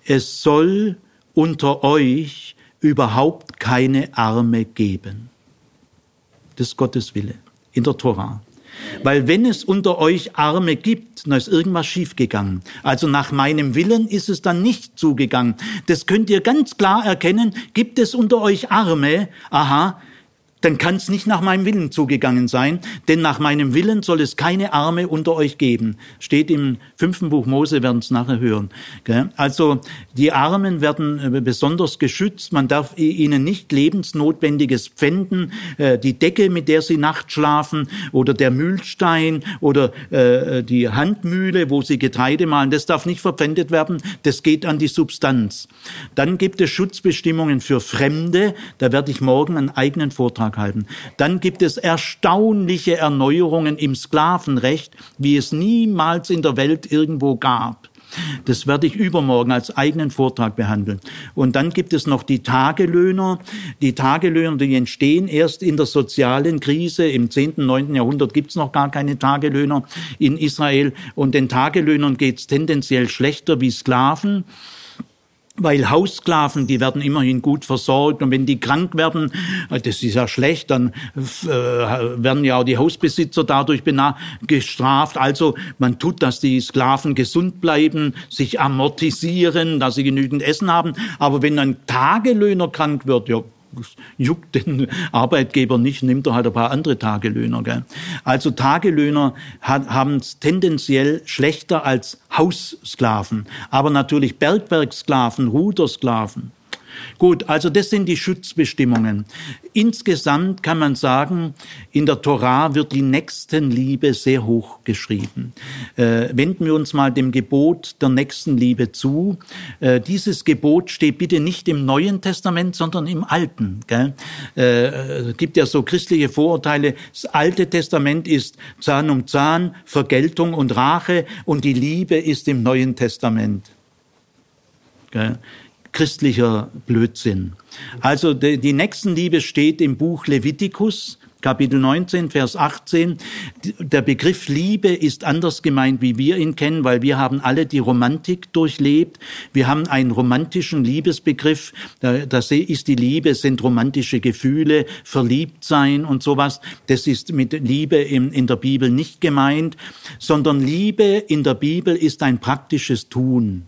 [0.06, 0.96] es soll
[1.34, 5.30] unter euch überhaupt keine Arme geben.
[6.56, 7.36] Das ist Gottes Wille
[7.74, 8.42] in der Tora.
[9.04, 12.62] Weil wenn es unter euch Arme gibt, dann ist irgendwas schiefgegangen.
[12.84, 15.56] Also nach meinem Willen ist es dann nicht zugegangen.
[15.88, 17.54] Das könnt ihr ganz klar erkennen.
[17.74, 19.30] Gibt es unter euch Arme?
[19.50, 20.02] Aha,
[20.62, 24.36] dann kann es nicht nach meinem Willen zugegangen sein, denn nach meinem Willen soll es
[24.36, 25.98] keine Arme unter euch geben.
[26.20, 28.70] Steht im fünften Buch Mose, werden es nachher hören.
[29.36, 29.82] Also
[30.16, 36.50] die Armen werden äh, besonders geschützt, man darf ihnen nicht lebensnotwendiges pfänden, äh, die Decke,
[36.50, 42.48] mit der sie nachts schlafen, oder der Mühlstein oder äh, die Handmühle, wo sie Getreide
[42.48, 45.68] mahlen, das darf nicht verpfändet werden, das geht an die Substanz.
[46.16, 50.86] Dann gibt es Schutzbestimmungen für Fremde, da werde ich morgen einen eigenen Vortrag Vortrag halten.
[51.18, 57.90] Dann gibt es erstaunliche Erneuerungen im Sklavenrecht, wie es niemals in der Welt irgendwo gab.
[58.46, 61.02] Das werde ich übermorgen als eigenen Vortrag behandeln.
[61.36, 63.40] Und dann gibt es noch die Tagelöhner.
[63.82, 67.06] Die Tagelöhner, die entstehen erst in der sozialen Krise.
[67.06, 67.94] Im 10., 9.
[67.94, 69.84] Jahrhundert gibt es noch gar keine Tagelöhner
[70.20, 70.94] in Israel.
[71.16, 74.46] Und den Tagelöhnern geht es tendenziell schlechter wie Sklaven
[75.58, 79.32] weil Haussklaven, die werden immerhin gut versorgt und wenn die krank werden,
[79.70, 83.84] äh, das ist ja schlecht, dann äh, werden ja auch die Hausbesitzer dadurch
[84.46, 85.18] gestraft.
[85.18, 90.94] Also man tut, dass die Sklaven gesund bleiben, sich amortisieren, dass sie genügend Essen haben.
[91.20, 93.42] Aber wenn ein Tagelöhner krank wird, ja,
[94.18, 97.64] juckt den Arbeitgeber nicht, nimmt er halt ein paar andere Tagelöhner.
[97.64, 97.84] Gell?
[98.24, 106.52] Also Tagelöhner haben es tendenziell schlechter als Haussklaven, aber natürlich Bergwerksklaven, Rudersklaven.
[107.18, 109.26] Gut, also das sind die Schutzbestimmungen.
[109.74, 111.54] Insgesamt kann man sagen,
[111.92, 115.54] in der Torah wird die Nächstenliebe sehr hoch geschrieben.
[115.96, 119.38] Äh, wenden wir uns mal dem Gebot der Nächstenliebe zu.
[119.80, 123.82] Äh, dieses Gebot steht bitte nicht im Neuen Testament, sondern im Alten.
[123.88, 124.14] Gell?
[124.56, 126.96] Äh, gibt ja so christliche Vorurteile.
[127.12, 132.64] Das Alte Testament ist Zahn um Zahn, Vergeltung und Rache und die Liebe ist im
[132.64, 133.72] Neuen Testament.
[135.12, 135.38] Gell?
[135.98, 137.54] Christlicher Blödsinn.
[138.02, 143.18] Also die, die Nächstenliebe steht im Buch Levitikus, Kapitel 19, Vers 18.
[143.80, 147.80] Der Begriff Liebe ist anders gemeint, wie wir ihn kennen, weil wir haben alle die
[147.80, 149.18] Romantik durchlebt.
[149.54, 151.74] Wir haben einen romantischen Liebesbegriff.
[152.00, 156.62] Das ist die Liebe, sind romantische Gefühle, verliebt sein und sowas.
[156.86, 159.78] Das ist mit Liebe in der Bibel nicht gemeint,
[160.20, 163.64] sondern Liebe in der Bibel ist ein praktisches Tun.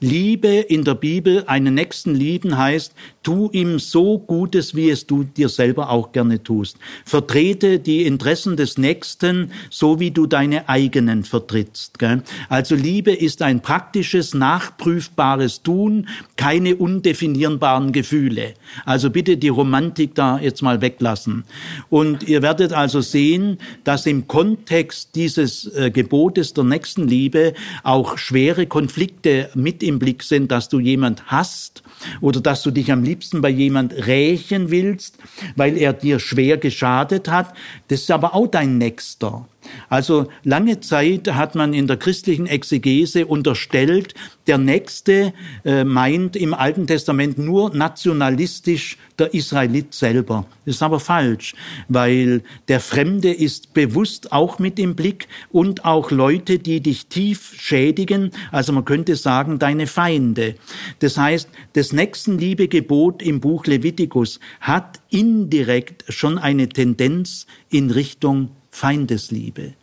[0.00, 5.24] Liebe in der Bibel, einen Nächsten lieben heißt, tu ihm so Gutes, wie es du
[5.24, 6.78] dir selber auch gerne tust.
[7.04, 11.98] Vertrete die Interessen des Nächsten, so wie du deine eigenen vertrittst.
[11.98, 12.22] Gell?
[12.48, 18.54] Also Liebe ist ein praktisches, nachprüfbares Tun, keine undefinierbaren Gefühle.
[18.84, 21.44] Also bitte die Romantik da jetzt mal weglassen.
[21.90, 27.52] Und ihr werdet also sehen, dass im Kontext dieses äh, Gebotes der Nächstenliebe
[27.82, 31.82] auch schwere Konflikte mit im Blick sind, dass du jemand hast
[32.20, 35.18] oder dass du dich am liebsten bei jemand rächen willst,
[35.56, 37.54] weil er dir schwer geschadet hat.
[37.88, 39.46] Das ist aber auch dein Nächster.
[39.88, 44.14] Also lange Zeit hat man in der christlichen Exegese unterstellt,
[44.46, 45.32] der Nächste
[45.64, 50.46] äh, meint im Alten Testament nur nationalistisch der Israelit selber.
[50.64, 51.54] Das ist aber falsch,
[51.88, 57.54] weil der Fremde ist bewusst auch mit im Blick und auch Leute, die dich tief
[57.58, 60.54] schädigen, also man könnte sagen, deine Feinde.
[61.00, 69.74] Das heißt, das Nächstenliebegebot im Buch Levitikus hat indirekt schon eine Tendenz in Richtung Feindesliebe.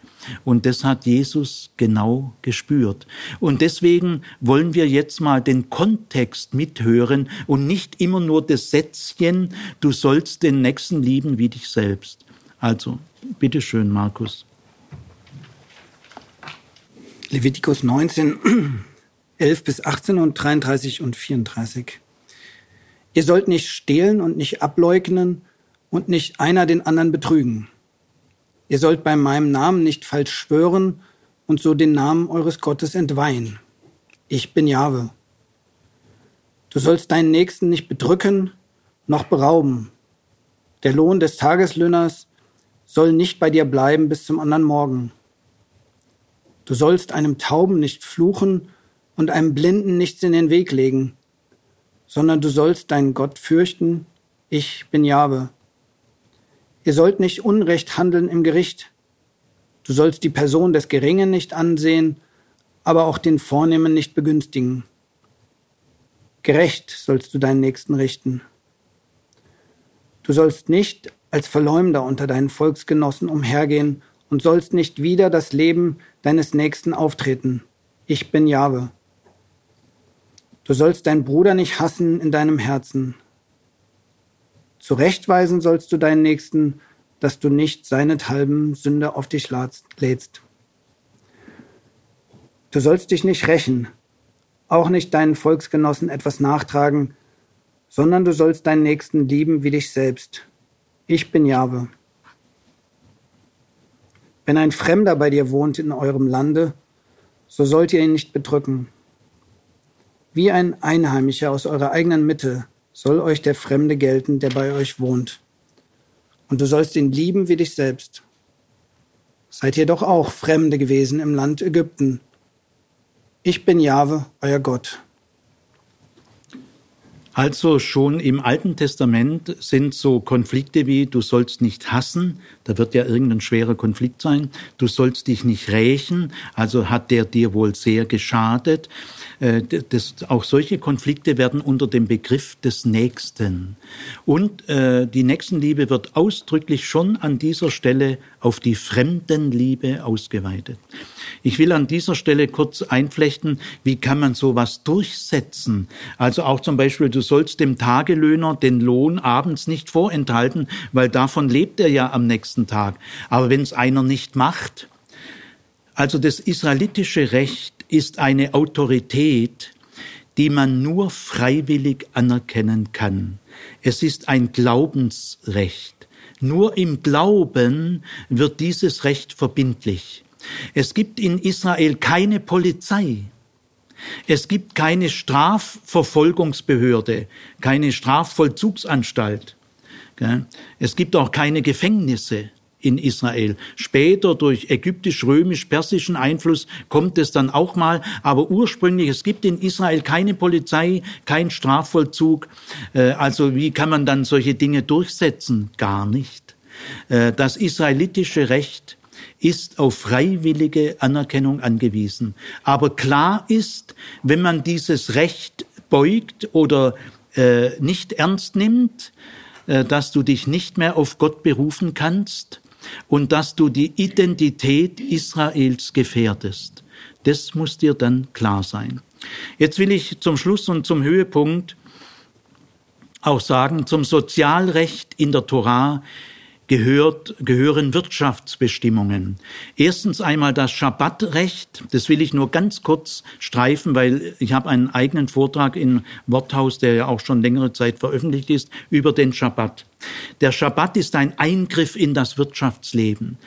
[0.43, 3.05] Und das hat Jesus genau gespürt.
[3.39, 9.49] Und deswegen wollen wir jetzt mal den Kontext mithören und nicht immer nur das Sätzchen,
[9.81, 12.25] du sollst den Nächsten lieben wie dich selbst.
[12.59, 12.97] Also,
[13.37, 14.45] bitteschön, Markus.
[17.29, 18.39] Levitikus 19,
[19.37, 21.99] 11 bis 18 und 33 und 34.
[23.13, 25.41] Ihr sollt nicht stehlen und nicht ableugnen
[25.89, 27.67] und nicht einer den anderen betrügen.
[28.67, 31.01] Ihr sollt bei meinem Namen nicht falsch schwören
[31.45, 33.59] und so den Namen eures Gottes entweihen.
[34.27, 35.11] Ich bin Jahwe.
[36.69, 38.51] Du sollst deinen Nächsten nicht bedrücken
[39.07, 39.91] noch berauben.
[40.83, 42.27] Der Lohn des Tageslöhners
[42.85, 45.11] soll nicht bei dir bleiben bis zum anderen Morgen.
[46.65, 48.69] Du sollst einem Tauben nicht fluchen
[49.15, 51.15] und einem Blinden nichts in den Weg legen,
[52.07, 54.05] sondern du sollst deinen Gott fürchten.
[54.49, 55.49] Ich bin Jahwe.
[56.85, 58.91] Ihr sollt nicht Unrecht handeln im Gericht.
[59.83, 62.17] Du sollst die Person des Geringen nicht ansehen,
[62.83, 64.83] aber auch den Vornehmen nicht begünstigen.
[66.43, 68.41] Gerecht sollst du deinen Nächsten richten.
[70.21, 75.97] Du sollst nicht als Verleumder unter deinen Volksgenossen umhergehen und sollst nicht wieder das Leben
[76.21, 77.63] deines Nächsten auftreten.
[78.05, 78.91] Ich bin Jahwe.
[80.63, 83.15] Du sollst deinen Bruder nicht hassen in deinem Herzen.
[84.85, 86.79] Zurechtweisen sollst du deinen Nächsten,
[87.19, 90.43] dass du nicht seinethalben Sünde auf dich lädst.
[92.69, 93.87] Du sollst dich nicht rächen,
[94.67, 97.15] auch nicht deinen Volksgenossen etwas nachtragen,
[97.89, 100.47] sondern du sollst deinen Nächsten lieben wie dich selbst.
[101.07, 101.87] Ich bin Jahwe.
[104.45, 106.75] Wenn ein Fremder bei dir wohnt in eurem Lande,
[107.47, 108.89] so sollt ihr ihn nicht bedrücken.
[110.31, 115.01] Wie ein Einheimischer aus eurer eigenen Mitte soll euch der Fremde gelten, der bei euch
[115.01, 115.41] wohnt.
[116.47, 118.23] Und du sollst ihn lieben wie dich selbst.
[119.49, 122.21] Seid ihr doch auch Fremde gewesen im Land Ägypten.
[123.43, 125.03] Ich bin Jahwe, euer Gott.
[127.35, 132.93] Also schon im Alten Testament sind so Konflikte wie du sollst nicht hassen, da wird
[132.93, 137.75] ja irgendein schwerer Konflikt sein, du sollst dich nicht rächen, also hat der dir wohl
[137.75, 138.87] sehr geschadet.
[139.41, 143.75] Äh, das, auch solche Konflikte werden unter dem Begriff des Nächsten.
[144.25, 150.79] Und äh, die Nächstenliebe wird ausdrücklich schon an dieser Stelle auf die Fremdenliebe ausgeweitet.
[151.43, 155.89] Ich will an dieser Stelle kurz einflechten, wie kann man sowas durchsetzen?
[156.17, 161.49] Also auch zum Beispiel, du sollst dem Tagelöhner den Lohn abends nicht vorenthalten, weil davon
[161.49, 162.99] lebt er ja am nächsten Tag.
[163.29, 164.87] Aber wenn es einer nicht macht,
[165.93, 169.71] also das israelitische Recht ist eine Autorität,
[170.37, 173.39] die man nur freiwillig anerkennen kann.
[173.81, 176.07] Es ist ein Glaubensrecht.
[176.41, 180.23] Nur im Glauben wird dieses Recht verbindlich.
[180.73, 183.23] Es gibt in Israel keine Polizei.
[184.27, 187.27] Es gibt keine Strafverfolgungsbehörde,
[187.61, 189.55] keine Strafvollzugsanstalt.
[190.79, 192.49] Es gibt auch keine Gefängnisse
[192.85, 193.57] in Israel.
[193.75, 200.01] Später durch ägyptisch-römisch-persischen Einfluss kommt es dann auch mal, aber ursprünglich, es gibt in Israel
[200.01, 202.47] keine Polizei, kein Strafvollzug.
[202.93, 205.71] Äh, also wie kann man dann solche Dinge durchsetzen?
[205.77, 206.55] Gar nicht.
[207.09, 208.94] Äh, das israelitische Recht
[209.45, 212.33] ist auf freiwillige Anerkennung angewiesen.
[212.63, 213.93] Aber klar ist,
[214.23, 216.95] wenn man dieses Recht beugt oder
[217.35, 219.11] äh, nicht ernst nimmt,
[219.67, 222.59] äh, dass du dich nicht mehr auf Gott berufen kannst
[223.07, 226.83] und dass du die Identität Israels gefährdest.
[227.23, 229.01] Das muss dir dann klar sein.
[229.59, 231.77] Jetzt will ich zum Schluss und zum Höhepunkt
[233.21, 236.01] auch sagen, zum Sozialrecht in der Torah
[236.67, 239.37] gehört, gehören Wirtschaftsbestimmungen.
[239.75, 241.83] Erstens einmal das Schabbatrecht.
[241.91, 246.79] Das will ich nur ganz kurz streifen, weil ich habe einen eigenen Vortrag in Worthaus,
[246.79, 249.85] der ja auch schon längere Zeit veröffentlicht ist, über den Schabbat.
[250.41, 253.37] Der Schabbat ist ein Eingriff in das Wirtschaftsleben,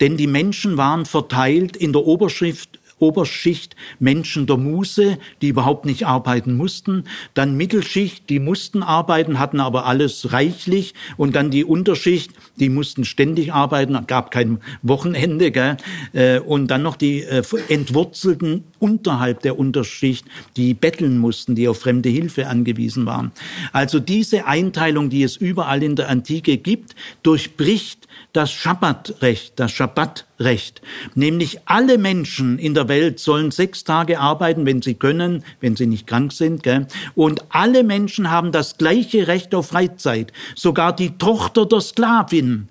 [0.00, 6.06] denn die Menschen waren verteilt in der Oberschrift Oberschicht Menschen der Muße, die überhaupt nicht
[6.06, 10.94] arbeiten mussten, dann Mittelschicht, die mussten arbeiten, hatten aber alles reichlich.
[11.16, 15.76] Und dann die Unterschicht, die mussten ständig arbeiten, gab kein Wochenende, gell?
[16.12, 20.26] Äh, und dann noch die äh, Entwurzelten unterhalb der Unterschicht,
[20.56, 23.32] die betteln mussten, die auf fremde Hilfe angewiesen waren.
[23.72, 30.82] Also diese Einteilung, die es überall in der Antike gibt, durchbricht das Schabbatrecht, das Schabbatrecht.
[31.14, 35.86] Nämlich alle Menschen in der Welt sollen sechs Tage arbeiten, wenn sie können, wenn sie
[35.86, 36.62] nicht krank sind.
[36.62, 36.86] Gell?
[37.14, 40.32] Und alle Menschen haben das gleiche Recht auf Freizeit.
[40.54, 42.68] Sogar die Tochter der Sklavin.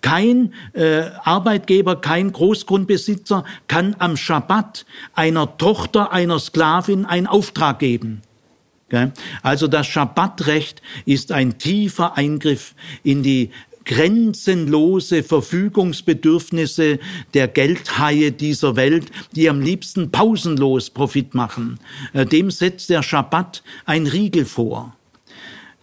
[0.00, 8.22] Kein äh, Arbeitgeber, kein Großgrundbesitzer kann am Schabbat einer Tochter einer Sklavin einen Auftrag geben.
[9.42, 12.74] Also das Schabbatrecht ist ein tiefer Eingriff
[13.04, 13.50] in die
[13.84, 16.98] grenzenlose Verfügungsbedürfnisse
[17.34, 21.78] der Geldhaie dieser Welt, die am liebsten pausenlos Profit machen.
[22.12, 24.94] Äh, dem setzt der Schabbat ein Riegel vor.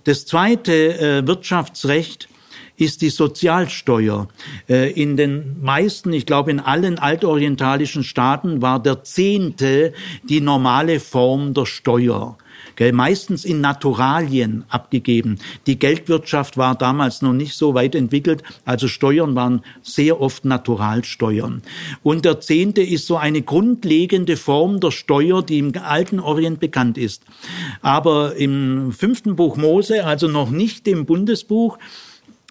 [0.03, 2.29] Das zweite äh, Wirtschaftsrecht
[2.77, 4.27] ist die Sozialsteuer.
[4.69, 10.99] Äh, in den meisten, ich glaube in allen altorientalischen Staaten war der Zehnte die normale
[10.99, 12.37] Form der Steuer
[12.75, 15.39] gell, meistens in Naturalien abgegeben.
[15.65, 21.61] Die Geldwirtschaft war damals noch nicht so weit entwickelt, also Steuern waren sehr oft Naturalsteuern.
[22.03, 26.97] Und der Zehnte ist so eine grundlegende Form der Steuer, die im alten Orient bekannt
[26.97, 27.23] ist.
[27.81, 31.77] Aber im fünften Buch Mose, also noch nicht im Bundesbuch,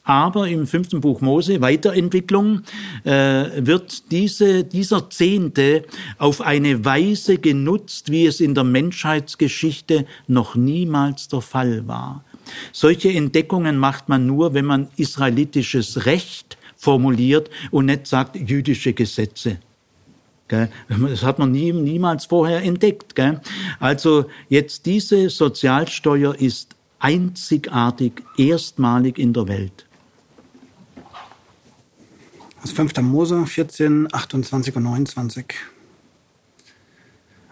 [0.06, 2.62] Aber im fünften Buch Mose, Weiterentwicklung,
[3.02, 3.10] äh,
[3.56, 5.84] wird diese, dieser Zehnte
[6.18, 12.24] auf eine Weise genutzt, wie es in der Menschheitsgeschichte noch niemals der Fall war.
[12.70, 19.58] Solche Entdeckungen macht man nur, wenn man israelitisches Recht formuliert und nicht sagt jüdische Gesetze.
[20.46, 23.20] Das hat man nie, niemals vorher entdeckt.
[23.80, 29.85] Also jetzt diese Sozialsteuer ist einzigartig, erstmalig in der Welt.
[32.66, 33.00] Aus 5.
[33.02, 35.54] Mose 14, 28 und 29.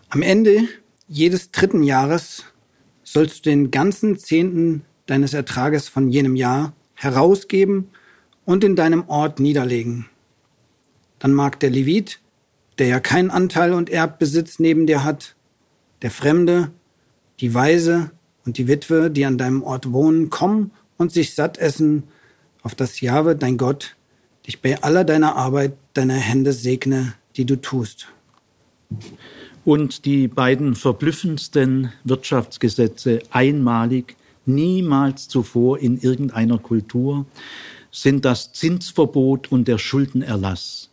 [0.09, 0.67] Am Ende
[1.07, 2.43] jedes dritten Jahres
[3.05, 7.91] sollst du den ganzen Zehnten deines Ertrages von jenem Jahr herausgeben
[8.45, 10.07] und in deinem Ort niederlegen.
[11.21, 12.19] Dann mag der Levit,
[12.79, 15.37] der ja keinen Anteil und Erbbesitz neben dir hat,
[16.03, 16.73] der Fremde,
[17.39, 18.11] die Weise
[18.45, 22.03] und die Witwe, die an deinem Ort wohnen, kommen und sich satt essen,
[22.65, 23.95] auf das Jahwe, dein Gott,
[24.47, 28.09] dich bei aller deiner Arbeit deiner Hände segne, die du tust.
[29.65, 37.25] Und die beiden verblüffendsten Wirtschaftsgesetze einmalig, niemals zuvor in irgendeiner Kultur,
[37.91, 40.91] sind das Zinsverbot und der Schuldenerlass.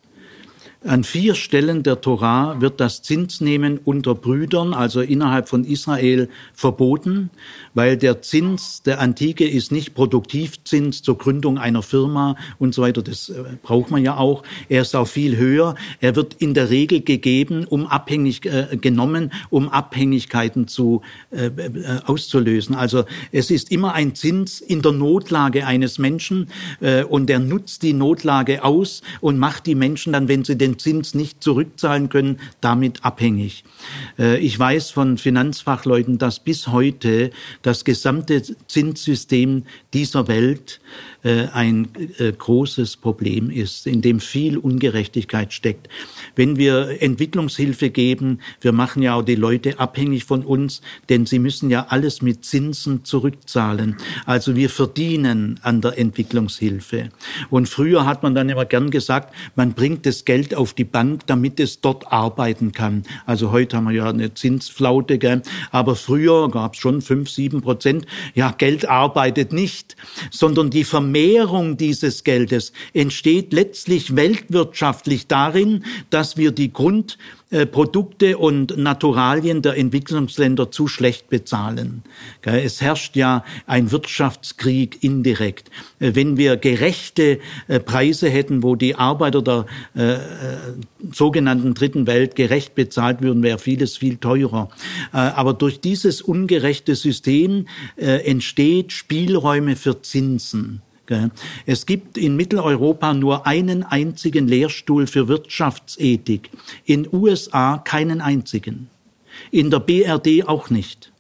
[0.84, 7.30] An vier Stellen der Torah wird das Zinsnehmen unter Brüdern, also innerhalb von Israel, verboten,
[7.76, 13.04] weil der Zins der Antike ist nicht Produktivzins zur Gründung einer Firma und so weiter.
[13.04, 14.42] Das äh, braucht man ja auch.
[14.70, 15.76] Er ist auch viel höher.
[16.00, 22.00] Er wird in der Regel gegeben, um abhängig äh, genommen, um Abhängigkeiten zu äh, äh,
[22.08, 22.74] auszulösen.
[22.74, 26.48] Also es ist immer ein Zins in der Notlage eines Menschen
[26.80, 30.71] äh, und er nutzt die Notlage aus und macht die Menschen dann, wenn sie den
[30.72, 33.64] den Zins nicht zurückzahlen können, damit abhängig.
[34.18, 37.32] Äh, ich weiß von Finanzfachleuten, dass bis heute
[37.62, 40.80] das gesamte Zinssystem dieser Welt
[41.24, 45.88] ein äh, großes Problem ist, in dem viel Ungerechtigkeit steckt.
[46.36, 51.38] Wenn wir Entwicklungshilfe geben, wir machen ja auch die Leute abhängig von uns, denn sie
[51.38, 53.98] müssen ja alles mit Zinsen zurückzahlen.
[54.26, 57.10] Also wir verdienen an der Entwicklungshilfe.
[57.52, 61.28] Und früher hat man dann immer gern gesagt, man bringt das Geld auf die Bank,
[61.28, 63.04] damit es dort arbeiten kann.
[63.28, 65.44] Also heute haben wir ja eine Zinsflaute, gell?
[65.72, 68.08] aber früher gab es schon fünf, sieben Prozent.
[68.34, 69.96] Ja, Geld arbeitet nicht,
[70.32, 71.11] sondern die Vermehrung
[71.78, 77.18] dieses Geldes entsteht letztlich weltwirtschaftlich darin, dass wir die Grund
[77.52, 82.04] äh, Produkte und Naturalien der Entwicklungsländer zu schlecht bezahlen.
[82.44, 85.70] Es herrscht ja ein Wirtschaftskrieg indirekt.
[86.00, 89.66] Äh, wenn wir gerechte äh, Preise hätten, wo die Arbeiter der
[89.96, 90.18] äh,
[91.12, 94.70] sogenannten Dritten Welt gerecht bezahlt würden, wäre vieles viel teurer.
[95.12, 97.68] Aber durch dieses ungerechte System
[97.98, 100.82] entsteht Spielräume für Zinsen.
[101.66, 106.50] Es gibt in Mitteleuropa nur einen einzigen Lehrstuhl für Wirtschaftsethik.
[106.86, 108.90] In USA keinen einzigen.
[109.52, 111.12] In der BRD auch nicht.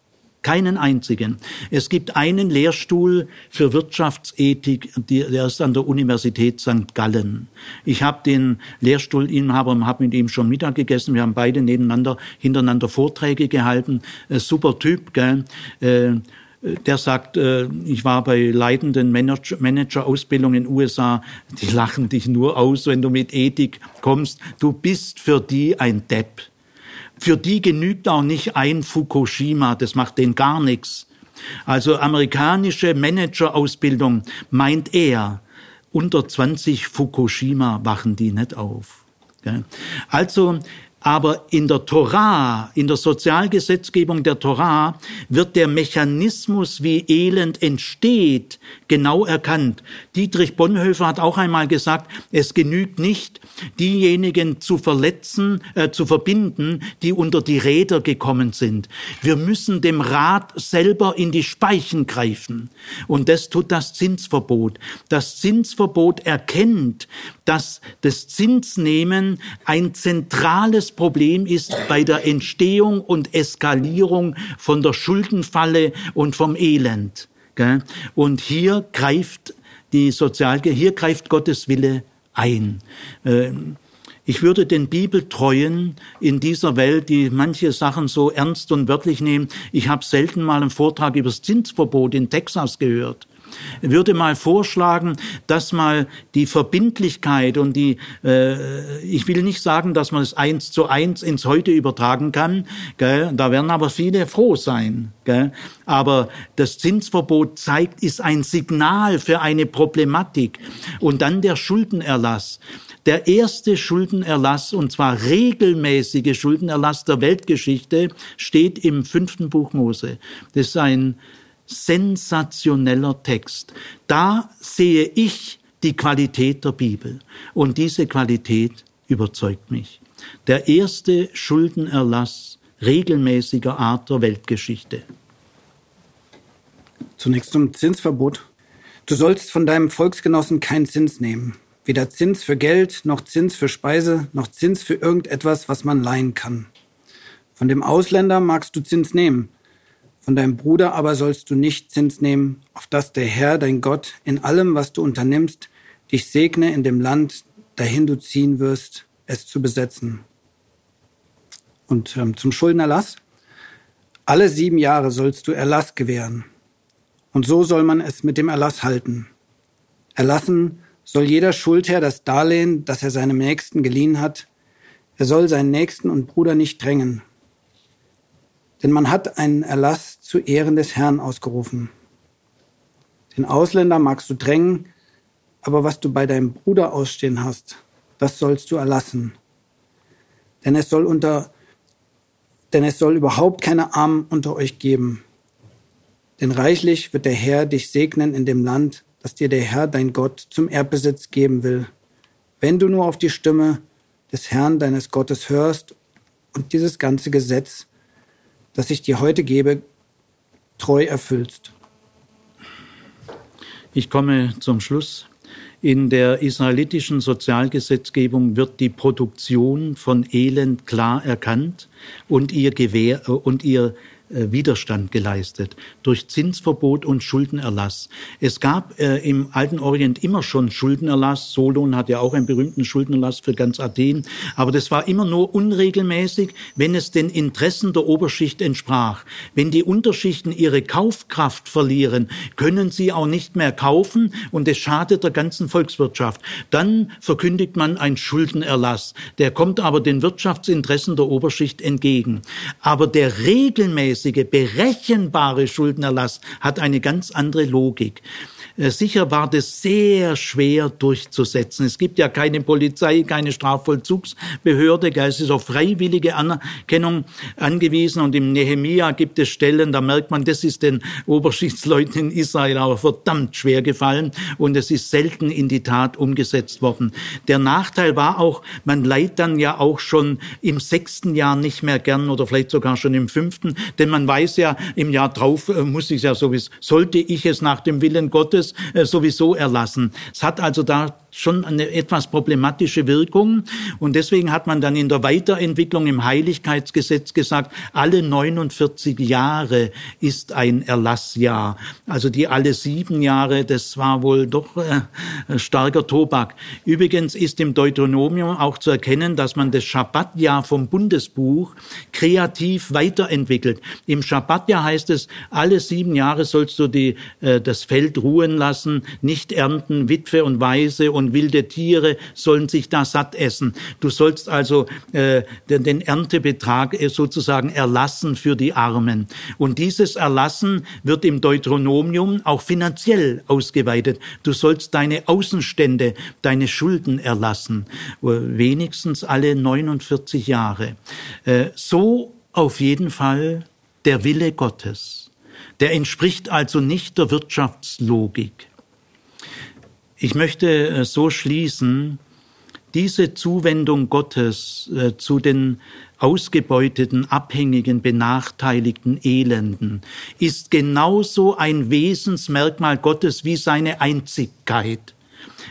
[0.43, 1.37] Keinen einzigen.
[1.69, 6.95] Es gibt einen Lehrstuhl für Wirtschaftsethik, der ist an der Universität St.
[6.95, 7.47] Gallen.
[7.85, 11.13] Ich habe den Lehrstuhlinhaber, habe mit ihm schon Mittag gegessen.
[11.13, 14.01] Wir haben beide nebeneinander, hintereinander Vorträge gehalten.
[14.29, 15.45] Äh, super Typ, gell?
[16.61, 21.23] Der sagt, äh, ich war bei leitenden Manager-Ausbildung in den USA,
[21.59, 24.39] die lachen dich nur aus, wenn du mit Ethik kommst.
[24.59, 26.41] Du bist für die ein Depp.
[27.17, 31.07] Für die genügt auch nicht ein Fukushima, das macht denen gar nichts.
[31.65, 35.41] Also amerikanische Manager-Ausbildung meint er,
[35.91, 39.03] unter 20 Fukushima wachen die nicht auf.
[40.09, 40.59] Also
[41.01, 44.97] aber in der Torah, in der Sozialgesetzgebung der Torah,
[45.29, 49.81] wird der Mechanismus, wie Elend entsteht, genau erkannt.
[50.15, 53.41] Dietrich Bonhoeffer hat auch einmal gesagt, es genügt nicht,
[53.79, 58.87] diejenigen zu verletzen, äh, zu verbinden, die unter die Räder gekommen sind.
[59.23, 62.69] Wir müssen dem Rad selber in die Speichen greifen.
[63.07, 64.77] Und das tut das Zinsverbot.
[65.09, 67.07] Das Zinsverbot erkennt,
[67.45, 75.93] dass das Zinsnehmen ein zentrales Problem ist bei der Entstehung und Eskalierung von der Schuldenfalle
[76.13, 77.27] und vom Elend.
[78.15, 79.53] Und hier greift
[79.93, 82.03] die Sozial hier greift Gottes Wille
[82.33, 82.79] ein.
[83.25, 83.75] Ähm,
[84.25, 89.47] ich würde den Bibeltreuen in dieser Welt, die manche Sachen so ernst und wörtlich nehmen,
[89.71, 93.27] ich habe selten mal einen Vortrag über das Zinsverbot in Texas gehört.
[93.81, 95.15] Würde mal vorschlagen,
[95.47, 100.71] dass mal die Verbindlichkeit und die, äh, ich will nicht sagen, dass man es eins
[100.71, 102.65] zu eins ins Heute übertragen kann,
[102.97, 103.31] gell?
[103.33, 105.11] da werden aber viele froh sein.
[105.23, 105.51] Gell?
[105.85, 110.59] Aber das Zinsverbot zeigt, ist ein Signal für eine Problematik.
[110.99, 112.59] Und dann der Schuldenerlass.
[113.05, 120.17] Der erste Schuldenerlass, und zwar regelmäßige Schuldenerlass der Weltgeschichte, steht im fünften Buch Mose.
[120.53, 121.15] Das ist ein
[121.71, 123.73] sensationeller Text.
[124.07, 127.19] Da sehe ich die Qualität der Bibel.
[127.53, 129.99] Und diese Qualität überzeugt mich.
[130.47, 135.03] Der erste Schuldenerlass regelmäßiger Art der Weltgeschichte.
[137.17, 138.45] Zunächst zum Zinsverbot.
[139.05, 141.55] Du sollst von deinem Volksgenossen keinen Zins nehmen.
[141.85, 146.33] Weder Zins für Geld, noch Zins für Speise, noch Zins für irgendetwas, was man leihen
[146.33, 146.67] kann.
[147.53, 149.49] Von dem Ausländer magst du Zins nehmen,
[150.21, 154.13] von deinem Bruder aber sollst du nicht Zins nehmen, auf dass der Herr, dein Gott,
[154.23, 155.69] in allem, was du unternimmst,
[156.11, 157.43] dich segne in dem Land,
[157.75, 160.21] dahin du ziehen wirst, es zu besetzen.
[161.87, 163.17] Und ähm, zum Schuldenerlass.
[164.25, 166.45] Alle sieben Jahre sollst du Erlass gewähren.
[167.33, 169.27] Und so soll man es mit dem Erlass halten.
[170.13, 174.47] Erlassen soll jeder Schuldherr das Darlehen, das er seinem Nächsten geliehen hat,
[175.17, 177.21] er soll seinen Nächsten und Bruder nicht drängen.
[178.81, 181.89] Denn man hat einen Erlass zu Ehren des Herrn ausgerufen.
[183.37, 184.87] Den Ausländer magst du drängen,
[185.61, 187.77] aber was du bei deinem Bruder ausstehen hast,
[188.17, 189.33] das sollst du erlassen.
[190.65, 191.51] Denn es soll unter,
[192.73, 195.23] denn es soll überhaupt keine Armen unter euch geben.
[196.39, 200.13] Denn reichlich wird der Herr dich segnen in dem Land, das dir der Herr dein
[200.13, 201.87] Gott zum Erbbesitz geben will,
[202.59, 203.81] wenn du nur auf die Stimme
[204.31, 205.95] des Herrn deines Gottes hörst
[206.53, 207.87] und dieses ganze Gesetz,
[208.73, 209.81] das ich dir heute gebe,
[210.77, 211.71] treu erfüllst.
[213.93, 215.27] Ich komme zum Schluss.
[215.81, 221.89] In der israelitischen Sozialgesetzgebung wird die Produktion von Elend klar erkannt
[222.29, 223.93] und ihr, Gewehr, und ihr äh,
[224.33, 228.09] Widerstand geleistet durch Zinsverbot und Schuldenerlass.
[228.39, 231.51] Es gab äh, im alten Orient immer schon Schuldenerlass.
[231.51, 234.25] Solon hat ja auch einen berühmten Schuldenerlass für ganz Athen.
[234.55, 239.25] Aber das war immer nur unregelmäßig, wenn es den Interessen der Oberschicht entsprach.
[239.55, 245.23] Wenn die Unterschichten ihre Kaufkraft verlieren, können sie auch nicht mehr kaufen und es schadet
[245.23, 246.41] der ganzen Volkswirtschaft.
[246.69, 249.13] Dann verkündigt man einen Schuldenerlass.
[249.37, 252.41] Der kommt aber den Wirtschaftsinteressen der Oberschicht entgegen.
[252.79, 258.21] Aber der regelmäßige regelmäßige, berechenbare Schuldenerlass hat eine ganz andere Logik.
[258.77, 261.85] Äh, sicher war das sehr schwer durchzusetzen.
[261.85, 267.25] Es gibt ja keine Polizei, keine Strafvollzugsbehörde, es ist auf freiwillige Anerkennung
[267.57, 272.31] angewiesen und im Nehemia gibt es Stellen, da merkt man, das ist den Oberschichtsleuten in
[272.31, 277.11] Israel aber verdammt schwer gefallen und es ist selten in die Tat umgesetzt worden.
[277.47, 281.99] Der Nachteil war auch, man leiht dann ja auch schon im sechsten Jahr nicht mehr
[281.99, 285.83] gern oder vielleicht sogar schon im fünften, denn man weiß ja, im Jahr drauf äh,
[285.83, 288.60] muss ich ja sowieso, sollte ich es nach dem Willen Gottes
[288.93, 290.11] äh, sowieso erlassen.
[290.33, 293.63] Es hat also da schon eine etwas problematische Wirkung.
[293.99, 300.51] Und deswegen hat man dann in der Weiterentwicklung im Heiligkeitsgesetz gesagt, alle 49 Jahre ist
[300.53, 301.77] ein Erlassjahr.
[302.05, 305.01] Also die alle sieben Jahre, das war wohl doch äh,
[305.57, 306.55] starker Tobak.
[306.85, 311.73] Übrigens ist im Deuteronomium auch zu erkennen, dass man das Schabbatjahr vom Bundesbuch
[312.11, 313.81] kreativ weiterentwickelt.
[314.05, 319.03] Im Schabbatjahr heißt es, alle sieben Jahre sollst du die, äh, das Feld ruhen lassen,
[319.21, 323.73] nicht ernten, Witwe und Weise und wilde Tiere sollen sich da satt essen.
[323.99, 329.27] Du sollst also äh, den, den Erntebetrag äh, sozusagen erlassen für die Armen.
[329.57, 334.19] Und dieses Erlassen wird im Deuteronomium auch finanziell ausgeweitet.
[334.43, 337.85] Du sollst deine Außenstände, deine Schulden erlassen,
[338.21, 340.95] äh, wenigstens alle 49 Jahre.
[341.45, 343.65] Äh, so auf jeden Fall
[344.05, 345.31] der Wille Gottes.
[345.79, 348.67] Der entspricht also nicht der Wirtschaftslogik.
[350.23, 352.19] Ich möchte äh, so schließen,
[352.93, 355.79] diese Zuwendung Gottes äh, zu den
[356.19, 360.01] ausgebeuteten, abhängigen, benachteiligten Elenden
[360.37, 365.15] ist genauso ein Wesensmerkmal Gottes wie seine Einzigkeit.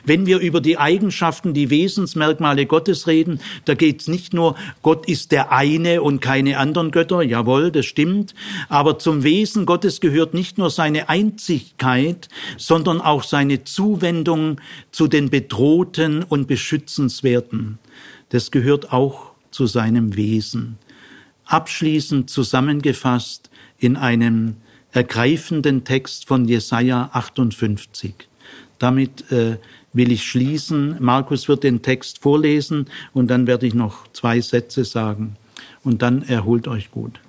[0.05, 5.07] Wenn wir über die Eigenschaften, die Wesensmerkmale Gottes reden, da geht es nicht nur, Gott
[5.09, 8.35] ist der eine und keine anderen Götter, jawohl, das stimmt,
[8.69, 14.61] aber zum Wesen Gottes gehört nicht nur seine Einzigkeit, sondern auch seine Zuwendung
[14.91, 17.79] zu den Bedrohten und Beschützenswerten.
[18.31, 20.79] Das gehört auch zu seinem Wesen.
[21.45, 24.57] Abschließend zusammengefasst in einem
[24.93, 28.30] ergreifenden Text von Jesaja 58.
[28.81, 29.59] Damit äh,
[29.93, 30.97] will ich schließen.
[30.99, 35.37] Markus wird den Text vorlesen und dann werde ich noch zwei Sätze sagen.
[35.85, 37.21] Und dann erholt euch gut.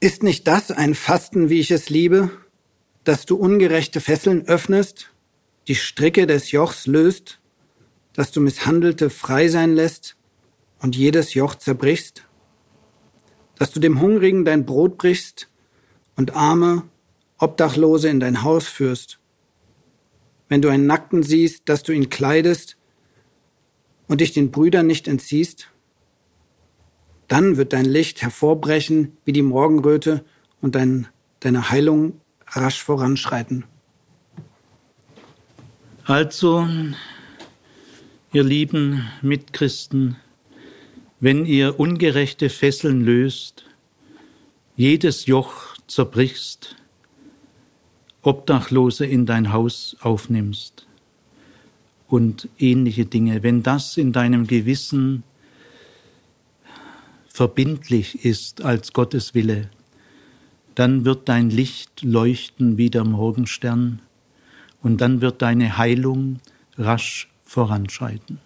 [0.00, 2.30] Ist nicht das ein Fasten, wie ich es liebe,
[3.02, 5.10] dass du ungerechte Fesseln öffnest,
[5.66, 7.40] die Stricke des Jochs löst,
[8.12, 10.14] dass du Misshandelte frei sein lässt
[10.80, 12.22] und jedes Joch zerbrichst?
[13.56, 15.48] Dass du dem Hungrigen dein Brot brichst
[16.14, 16.84] und Arme,
[17.38, 19.18] Obdachlose in dein Haus führst?
[20.48, 22.76] Wenn du einen Nackten siehst, dass du ihn kleidest
[24.08, 25.70] und dich den Brüdern nicht entziehst?
[27.28, 30.24] Dann wird dein Licht hervorbrechen wie die Morgenröte
[30.60, 31.06] und dein,
[31.40, 33.64] deine Heilung rasch voranschreiten.
[36.04, 36.66] Also,
[38.32, 40.16] ihr lieben Mitchristen,
[41.20, 43.66] wenn ihr ungerechte Fesseln löst,
[44.74, 46.76] jedes Joch zerbrichst,
[48.22, 50.86] Obdachlose in dein Haus aufnimmst
[52.08, 55.22] und ähnliche Dinge, wenn das in deinem Gewissen
[57.28, 59.70] verbindlich ist als Gottes Wille,
[60.74, 64.00] dann wird dein Licht leuchten wie der Morgenstern
[64.82, 66.40] und dann wird deine Heilung
[66.76, 68.40] rasch voranschreiten.